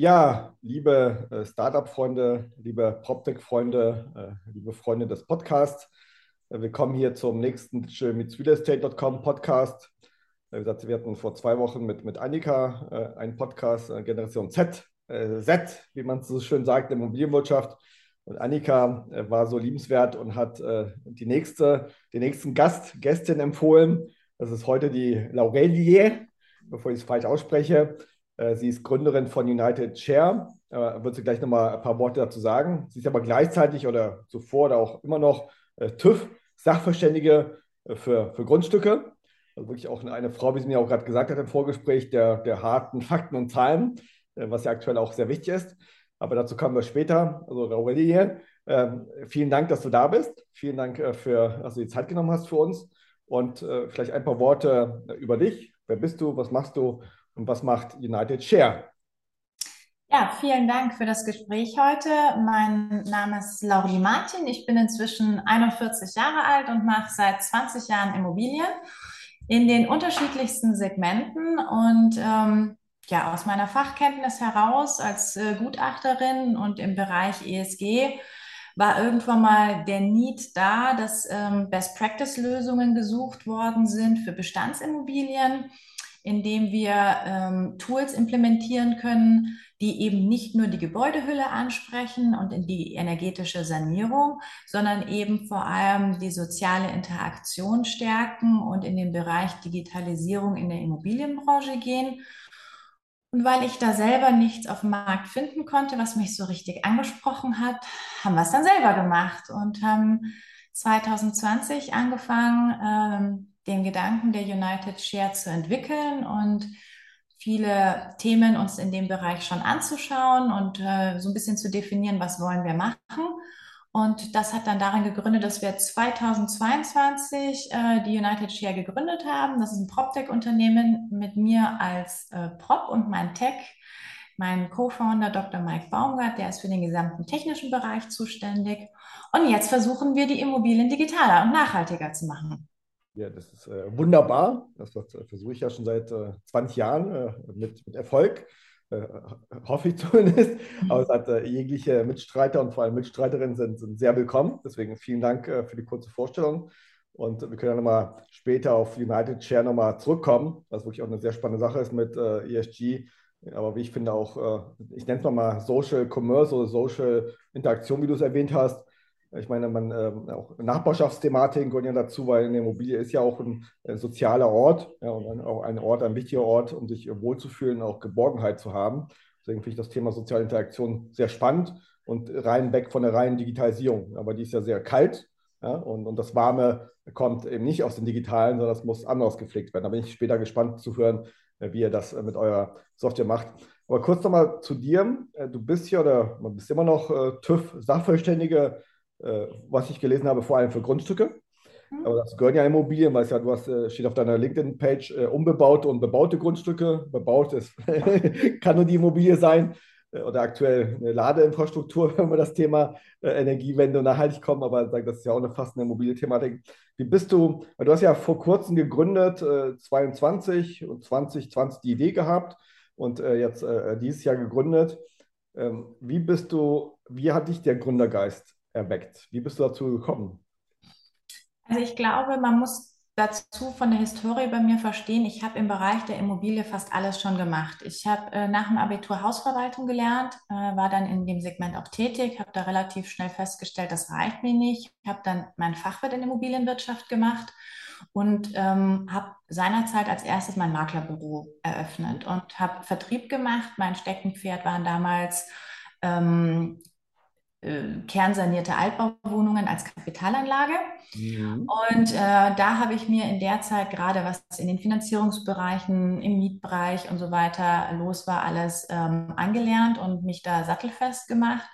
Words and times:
Ja, 0.00 0.56
liebe 0.62 1.28
äh, 1.30 1.44
Startup-Freunde, 1.44 2.50
liebe 2.56 2.98
PropTech-Freunde, 3.02 4.10
äh, 4.46 4.50
liebe 4.50 4.72
Freunde 4.72 5.06
des 5.06 5.26
Podcasts, 5.26 5.90
äh, 6.48 6.58
willkommen 6.58 6.94
hier 6.94 7.14
zum 7.14 7.38
nächsten 7.38 7.82
digitalmeetsrealestate.com 7.82 9.20
Podcast. 9.20 9.92
Wie 10.52 10.56
gesagt, 10.56 10.88
wir 10.88 10.94
hatten 10.94 11.16
vor 11.16 11.34
zwei 11.34 11.58
Wochen 11.58 11.84
mit, 11.84 12.02
mit 12.02 12.16
Annika 12.16 13.12
einen 13.18 13.36
Podcast, 13.36 13.92
Generation 14.06 14.50
Z, 14.50 14.88
Z, 15.06 15.88
wie 15.92 16.02
man 16.02 16.20
es 16.20 16.28
so 16.28 16.40
schön 16.40 16.64
sagt, 16.64 16.90
in 16.90 16.98
der 16.98 17.04
Immobilienwirtschaft. 17.04 17.76
Und 18.24 18.38
Annika 18.38 19.06
war 19.28 19.46
so 19.46 19.58
liebenswert 19.58 20.16
und 20.16 20.34
hat 20.34 20.60
die 21.04 21.26
nächste, 21.26 21.88
den 22.12 22.20
nächsten 22.20 22.54
Gast, 22.54 23.00
Gästin 23.00 23.38
empfohlen. 23.38 24.08
Das 24.38 24.50
ist 24.50 24.66
heute 24.66 24.90
die 24.90 25.14
Laurelie, 25.30 26.26
bevor 26.62 26.90
ich 26.90 26.98
es 26.98 27.04
falsch 27.04 27.26
ausspreche. 27.26 27.98
Äh, 28.40 28.56
sie 28.56 28.68
ist 28.68 28.82
Gründerin 28.82 29.26
von 29.26 29.46
United 29.46 29.98
Share. 29.98 30.48
Äh, 30.70 31.04
wird 31.04 31.14
sie 31.14 31.22
gleich 31.22 31.40
nochmal 31.40 31.74
ein 31.74 31.82
paar 31.82 31.98
Worte 31.98 32.20
dazu 32.20 32.40
sagen. 32.40 32.86
Sie 32.88 33.00
ist 33.00 33.06
aber 33.06 33.20
gleichzeitig 33.20 33.86
oder 33.86 34.24
zuvor 34.28 34.66
oder 34.66 34.78
auch 34.78 35.04
immer 35.04 35.18
noch 35.18 35.52
äh, 35.76 35.90
TÜV-Sachverständige 35.90 37.58
für, 37.94 38.32
für 38.32 38.44
Grundstücke. 38.44 39.12
Also 39.56 39.68
wirklich 39.68 39.88
auch 39.88 40.04
eine 40.04 40.30
Frau, 40.30 40.54
wie 40.54 40.60
sie 40.60 40.66
mir 40.66 40.80
auch 40.80 40.88
gerade 40.88 41.04
gesagt 41.04 41.30
hat 41.30 41.38
im 41.38 41.46
Vorgespräch, 41.46 42.10
der, 42.10 42.38
der 42.38 42.62
harten 42.62 43.02
Fakten 43.02 43.36
und 43.36 43.50
Zahlen, 43.50 43.96
was 44.36 44.64
ja 44.64 44.70
aktuell 44.70 44.96
auch 44.96 45.12
sehr 45.12 45.28
wichtig 45.28 45.48
ist. 45.48 45.76
Aber 46.18 46.34
dazu 46.34 46.56
kommen 46.56 46.74
wir 46.74 46.82
später. 46.82 47.44
Also 47.48 47.70
Aurelie, 47.70 48.40
äh, 48.66 48.88
vielen 49.26 49.50
Dank, 49.50 49.68
dass 49.68 49.80
du 49.80 49.90
da 49.90 50.06
bist. 50.06 50.46
Vielen 50.52 50.76
Dank 50.76 50.98
äh, 50.98 51.12
für, 51.14 51.60
dass 51.62 51.74
du 51.74 51.80
die 51.80 51.88
Zeit 51.88 52.08
genommen 52.08 52.30
hast 52.30 52.48
für 52.48 52.56
uns. 52.56 52.88
Und 53.26 53.62
äh, 53.62 53.88
vielleicht 53.88 54.12
ein 54.12 54.24
paar 54.24 54.38
Worte 54.38 55.02
über 55.18 55.36
dich. 55.36 55.72
Wer 55.86 55.96
bist 55.96 56.20
du? 56.20 56.36
Was 56.36 56.50
machst 56.50 56.76
du? 56.76 57.02
Und 57.34 57.46
was 57.46 57.62
macht 57.62 57.94
United 57.96 58.42
Share? 58.42 58.90
Ja, 60.12 60.32
vielen 60.40 60.66
Dank 60.66 60.94
für 60.94 61.06
das 61.06 61.24
Gespräch 61.24 61.76
heute. 61.78 62.08
Mein 62.44 63.04
Name 63.04 63.38
ist 63.38 63.62
Lauri 63.62 64.00
Martin. 64.00 64.48
Ich 64.48 64.66
bin 64.66 64.76
inzwischen 64.76 65.38
41 65.38 66.16
Jahre 66.16 66.44
alt 66.44 66.68
und 66.68 66.84
mache 66.84 67.10
seit 67.14 67.42
20 67.42 67.88
Jahren 67.88 68.16
Immobilien 68.16 68.66
in 69.46 69.68
den 69.68 69.88
unterschiedlichsten 69.88 70.74
Segmenten 70.74 71.60
und 71.60 72.16
ähm, 72.18 72.76
ja, 73.06 73.32
aus 73.32 73.46
meiner 73.46 73.68
Fachkenntnis 73.68 74.40
heraus 74.40 75.00
als 75.00 75.36
äh, 75.36 75.54
Gutachterin 75.54 76.56
und 76.56 76.80
im 76.80 76.96
Bereich 76.96 77.46
ESG 77.46 78.18
war 78.76 79.02
irgendwann 79.02 79.42
mal 79.42 79.84
der 79.84 80.00
Need 80.00 80.56
da, 80.56 80.94
dass 80.94 81.28
ähm, 81.30 81.70
Best-Practice-Lösungen 81.70 82.94
gesucht 82.94 83.46
worden 83.46 83.86
sind 83.86 84.18
für 84.18 84.32
Bestandsimmobilien 84.32 85.70
indem 86.22 86.70
wir 86.70 87.16
ähm, 87.24 87.78
Tools 87.78 88.12
implementieren 88.12 88.96
können, 88.98 89.58
die 89.80 90.02
eben 90.02 90.28
nicht 90.28 90.54
nur 90.54 90.66
die 90.66 90.78
Gebäudehülle 90.78 91.48
ansprechen 91.48 92.34
und 92.34 92.52
in 92.52 92.66
die 92.66 92.94
energetische 92.94 93.64
Sanierung, 93.64 94.40
sondern 94.66 95.08
eben 95.08 95.46
vor 95.48 95.66
allem 95.66 96.18
die 96.18 96.30
soziale 96.30 96.90
Interaktion 96.92 97.84
stärken 97.84 98.60
und 98.60 98.84
in 98.84 98.96
den 98.96 99.12
Bereich 99.12 99.52
Digitalisierung 99.60 100.56
in 100.56 100.68
der 100.68 100.80
Immobilienbranche 100.80 101.78
gehen. 101.78 102.22
Und 103.32 103.44
weil 103.44 103.64
ich 103.64 103.78
da 103.78 103.94
selber 103.94 104.32
nichts 104.32 104.66
auf 104.66 104.80
dem 104.80 104.90
Markt 104.90 105.28
finden 105.28 105.64
konnte, 105.64 105.96
was 105.96 106.16
mich 106.16 106.36
so 106.36 106.44
richtig 106.44 106.84
angesprochen 106.84 107.60
hat, 107.60 107.76
haben 108.22 108.34
wir 108.34 108.42
es 108.42 108.50
dann 108.50 108.64
selber 108.64 108.92
gemacht 108.94 109.50
und 109.50 109.82
haben 109.82 110.34
2020 110.72 111.94
angefangen, 111.94 112.74
ähm, 112.84 113.54
den 113.70 113.84
Gedanken 113.84 114.32
der 114.32 114.42
United 114.42 115.00
Share 115.00 115.32
zu 115.32 115.48
entwickeln 115.50 116.26
und 116.26 116.66
viele 117.38 118.14
Themen 118.18 118.56
uns 118.56 118.78
in 118.78 118.92
dem 118.92 119.08
Bereich 119.08 119.44
schon 119.44 119.62
anzuschauen 119.62 120.52
und 120.52 120.80
äh, 120.80 121.18
so 121.20 121.30
ein 121.30 121.34
bisschen 121.34 121.56
zu 121.56 121.70
definieren, 121.70 122.20
was 122.20 122.40
wollen 122.40 122.64
wir 122.64 122.74
machen. 122.74 123.24
Und 123.92 124.36
das 124.36 124.52
hat 124.52 124.66
dann 124.66 124.78
darin 124.78 125.02
gegründet, 125.02 125.42
dass 125.42 125.62
wir 125.62 125.76
2022 125.76 127.72
äh, 127.72 128.02
die 128.04 128.18
United 128.18 128.52
Share 128.52 128.74
gegründet 128.74 129.24
haben. 129.26 129.58
Das 129.58 129.72
ist 129.72 129.78
ein 129.78 129.88
PropTech-Unternehmen 129.88 131.08
mit 131.10 131.36
mir 131.36 131.80
als 131.80 132.30
äh, 132.30 132.50
Prop 132.50 132.88
und 132.88 133.08
mein 133.08 133.34
Tech, 133.34 133.54
mein 134.36 134.70
Co-Founder 134.70 135.30
Dr. 135.30 135.60
Mike 135.60 135.88
Baumgart, 135.90 136.38
der 136.38 136.50
ist 136.50 136.60
für 136.60 136.68
den 136.68 136.82
gesamten 136.82 137.26
technischen 137.26 137.70
Bereich 137.70 138.08
zuständig. 138.10 138.88
Und 139.32 139.48
jetzt 139.48 139.68
versuchen 139.68 140.14
wir, 140.14 140.26
die 140.26 140.40
Immobilien 140.40 140.88
digitaler 140.88 141.42
und 141.42 141.52
nachhaltiger 141.52 142.12
zu 142.12 142.26
machen. 142.26 142.69
Ja, 143.14 143.28
das 143.28 143.52
ist 143.52 143.66
äh, 143.66 143.96
wunderbar. 143.96 144.68
Das, 144.76 144.92
das 144.92 145.14
äh, 145.14 145.24
versuche 145.24 145.52
ich 145.52 145.60
ja 145.60 145.70
schon 145.70 145.84
seit 145.84 146.12
äh, 146.12 146.32
20 146.44 146.76
Jahren 146.76 147.14
äh, 147.14 147.32
mit, 147.54 147.84
mit, 147.86 147.96
Erfolg. 147.96 148.46
Äh, 148.90 149.02
hoffe 149.64 149.88
ich 149.88 149.96
zumindest. 149.96 150.60
Aber 150.88 151.00
es 151.00 151.08
hat 151.08 151.28
äh, 151.28 151.44
jegliche 151.44 152.04
Mitstreiter 152.04 152.60
und 152.60 152.72
vor 152.72 152.84
allem 152.84 152.94
Mitstreiterinnen 152.94 153.56
sind, 153.56 153.80
sind 153.80 153.98
sehr 153.98 154.14
willkommen. 154.14 154.60
Deswegen 154.64 154.96
vielen 154.96 155.20
Dank 155.20 155.46
für 155.46 155.76
die 155.76 155.84
kurze 155.84 156.08
Vorstellung. 156.10 156.70
Und 157.12 157.42
wir 157.42 157.56
können 157.56 157.72
ja 157.72 157.76
nochmal 157.76 158.22
später 158.30 158.74
auf 158.74 158.96
United 158.96 159.42
Share 159.42 159.64
nochmal 159.64 159.98
zurückkommen, 159.98 160.64
was 160.70 160.84
wirklich 160.84 161.02
auch 161.02 161.08
eine 161.08 161.20
sehr 161.20 161.32
spannende 161.32 161.60
Sache 161.60 161.80
ist 161.80 161.92
mit 161.92 162.16
ESG. 162.16 163.08
Aber 163.52 163.74
wie 163.74 163.80
ich 163.80 163.90
finde 163.90 164.12
auch, 164.12 164.76
ich 164.94 165.06
nenne 165.06 165.18
es 165.18 165.30
mal 165.30 165.60
Social 165.60 166.08
Commerce 166.08 166.54
oder 166.54 166.68
Social 166.68 167.34
Interaktion, 167.52 168.00
wie 168.00 168.06
du 168.06 168.14
es 168.14 168.20
erwähnt 168.20 168.54
hast 168.54 168.86
ich 169.32 169.48
meine, 169.48 169.68
man, 169.68 169.90
äh, 169.90 170.32
auch 170.32 170.58
Nachbarschaftsthematiken 170.58 171.70
gehören 171.70 171.84
ja 171.84 171.92
dazu, 171.92 172.26
weil 172.26 172.46
eine 172.46 172.58
Immobilie 172.58 172.98
ist 172.98 173.12
ja 173.12 173.20
auch 173.20 173.40
ein, 173.40 173.64
ein 173.86 173.98
sozialer 173.98 174.48
Ort 174.48 174.90
ja, 175.00 175.10
und 175.10 175.26
ein, 175.26 175.40
auch 175.40 175.62
ein 175.62 175.78
Ort, 175.78 176.02
ein 176.02 176.14
wichtiger 176.14 176.42
Ort, 176.42 176.72
um 176.72 176.88
sich 176.88 177.08
wohlzufühlen, 177.08 177.82
auch 177.82 178.00
Geborgenheit 178.00 178.58
zu 178.58 178.72
haben. 178.72 179.08
Deswegen 179.40 179.62
finde 179.62 179.70
ich 179.70 179.76
das 179.76 179.88
Thema 179.88 180.12
soziale 180.12 180.42
Interaktion 180.42 181.10
sehr 181.12 181.28
spannend 181.28 181.74
und 182.04 182.30
rein 182.32 182.72
weg 182.72 182.90
von 182.90 183.02
der 183.02 183.14
reinen 183.14 183.36
Digitalisierung. 183.36 184.16
Aber 184.16 184.34
die 184.34 184.42
ist 184.42 184.52
ja 184.52 184.62
sehr 184.62 184.82
kalt 184.82 185.28
ja, 185.62 185.74
und, 185.74 186.06
und 186.06 186.16
das 186.16 186.34
Warme 186.34 186.90
kommt 187.14 187.44
eben 187.46 187.64
nicht 187.64 187.82
aus 187.82 187.96
dem 187.96 188.04
Digitalen, 188.04 188.58
sondern 188.58 188.74
das 188.74 188.84
muss 188.84 189.04
anders 189.04 189.38
gepflegt 189.38 189.74
werden. 189.74 189.84
Da 189.84 189.90
bin 189.90 190.00
ich 190.00 190.12
später 190.12 190.38
gespannt 190.38 190.80
zu 190.80 190.96
hören, 190.96 191.26
äh, 191.58 191.72
wie 191.72 191.80
ihr 191.80 191.90
das 191.90 192.12
äh, 192.12 192.22
mit 192.22 192.36
eurer 192.36 192.76
Software 192.96 193.24
macht. 193.24 193.48
Aber 193.86 194.00
kurz 194.02 194.22
nochmal 194.24 194.60
zu 194.60 194.74
dir. 194.74 195.18
Äh, 195.32 195.48
du 195.48 195.60
bist 195.60 195.86
hier 195.86 196.00
oder 196.00 196.38
man 196.40 196.54
bist 196.54 196.70
immer 196.70 196.84
noch 196.84 197.10
TÜV-Sachverständige 197.42 198.82
äh, 199.22 199.48
was 199.68 199.90
ich 199.90 200.00
gelesen 200.00 200.28
habe, 200.28 200.42
vor 200.42 200.58
allem 200.58 200.70
für 200.70 200.80
Grundstücke. 200.80 201.34
Mhm. 201.90 202.06
Aber 202.06 202.16
das 202.16 202.36
gehören 202.36 202.54
ja 202.54 202.64
Immobilien, 202.64 203.12
weil 203.12 203.24
es 203.24 203.30
ja, 203.30 203.38
du 203.38 203.50
hast, 203.52 203.68
äh, 203.68 203.90
steht 203.90 204.06
auf 204.06 204.14
deiner 204.14 204.38
LinkedIn-Page, 204.38 205.10
äh, 205.12 205.26
unbebaute 205.26 205.88
und 205.88 206.00
bebaute 206.00 206.38
Grundstücke. 206.38 207.06
Bebaut 207.10 207.52
ist, 207.52 207.72
kann 208.60 208.76
nur 208.76 208.84
die 208.84 208.94
Immobilie 208.94 209.36
sein 209.36 209.74
oder 210.12 210.40
aktuell 210.40 210.96
eine 211.00 211.12
Ladeinfrastruktur, 211.12 212.14
wenn 212.18 212.30
wir 212.30 212.36
das 212.36 212.54
Thema 212.54 212.96
Energiewende 213.22 213.98
und 213.98 214.06
nachhaltig 214.06 214.42
kommen, 214.42 214.64
aber 214.64 214.86
das 214.86 215.18
ist 215.18 215.24
ja 215.24 215.32
auch 215.32 215.36
eine 215.36 215.54
fast 215.54 215.76
eine 215.76 215.84
mobile 215.84 216.14
Thematik. 216.14 216.62
Wie 216.96 217.04
bist 217.04 217.30
du, 217.30 217.64
du 217.78 217.92
hast 217.92 218.00
ja 218.00 218.14
vor 218.14 218.38
kurzem 218.38 218.74
gegründet, 218.74 219.40
äh, 219.42 219.78
22 219.78 220.88
und 220.88 221.04
2020 221.04 221.80
die 221.82 221.92
Idee 221.92 222.12
gehabt 222.12 222.56
und 222.96 223.18
jetzt 223.18 223.64
dieses 224.02 224.24
Jahr 224.24 224.36
gegründet. 224.36 224.98
Ähm, 225.56 225.96
wie 226.00 226.18
bist 226.18 226.52
du, 226.52 226.98
wie 227.08 227.32
hat 227.32 227.48
dich 227.48 227.62
der 227.62 227.76
Gründergeist 227.76 228.59
erweckt. 228.72 229.28
Wie 229.30 229.40
bist 229.40 229.58
du 229.58 229.64
dazu 229.64 229.86
gekommen? 229.86 230.44
Also 231.64 231.82
ich 231.82 231.96
glaube, 231.96 232.38
man 232.40 232.58
muss 232.58 232.90
dazu 233.16 233.70
von 233.72 233.90
der 233.90 234.00
Historie 234.00 234.46
bei 234.46 234.60
mir 234.60 234.78
verstehen, 234.78 235.26
ich 235.26 235.42
habe 235.42 235.58
im 235.58 235.68
Bereich 235.68 236.04
der 236.04 236.18
Immobilie 236.18 236.64
fast 236.64 236.92
alles 236.92 237.20
schon 237.20 237.36
gemacht. 237.36 237.82
Ich 237.82 238.06
habe 238.06 238.32
äh, 238.32 238.48
nach 238.48 238.68
dem 238.68 238.78
Abitur 238.78 239.22
Hausverwaltung 239.22 239.86
gelernt, 239.86 240.34
äh, 240.48 240.54
war 240.54 240.88
dann 240.88 241.06
in 241.06 241.26
dem 241.26 241.40
Segment 241.40 241.76
auch 241.76 241.88
tätig, 241.88 242.40
habe 242.40 242.50
da 242.52 242.62
relativ 242.62 243.10
schnell 243.10 243.28
festgestellt, 243.28 243.92
das 243.92 244.10
reicht 244.10 244.42
mir 244.42 244.54
nicht, 244.54 244.90
habe 245.06 245.20
dann 245.22 245.46
mein 245.56 245.74
Fachwirt 245.74 246.12
in 246.12 246.22
Immobilienwirtschaft 246.22 247.08
gemacht 247.08 247.52
und 248.12 248.52
ähm, 248.54 249.08
habe 249.10 249.34
seinerzeit 249.48 250.08
als 250.08 250.22
erstes 250.22 250.56
mein 250.56 250.72
Maklerbüro 250.72 251.46
eröffnet 251.62 252.26
und 252.26 252.58
habe 252.58 252.82
Vertrieb 252.84 253.28
gemacht. 253.28 253.72
Mein 253.76 253.94
Steckenpferd 253.94 254.64
waren 254.64 254.84
damals 254.84 255.46
ähm, 256.00 256.80
äh, 257.62 258.00
kernsanierte 258.06 258.74
Altbauwohnungen 258.74 259.68
als 259.68 259.84
Kapitalanlage. 259.84 260.72
Mhm. 261.14 261.68
Und 261.90 262.12
äh, 262.12 262.54
da 262.56 262.78
habe 262.78 262.94
ich 262.94 263.08
mir 263.08 263.24
in 263.24 263.38
der 263.38 263.60
Zeit 263.60 263.90
gerade, 263.90 264.24
was 264.24 264.42
in 264.58 264.66
den 264.66 264.78
Finanzierungsbereichen, 264.78 266.22
im 266.22 266.38
Mietbereich 266.38 267.10
und 267.10 267.18
so 267.18 267.30
weiter 267.30 267.92
los 267.98 268.26
war, 268.26 268.44
alles 268.44 268.86
ähm, 268.88 269.34
angelernt 269.36 269.98
und 269.98 270.24
mich 270.24 270.42
da 270.42 270.64
sattelfest 270.64 271.28
gemacht. 271.28 271.68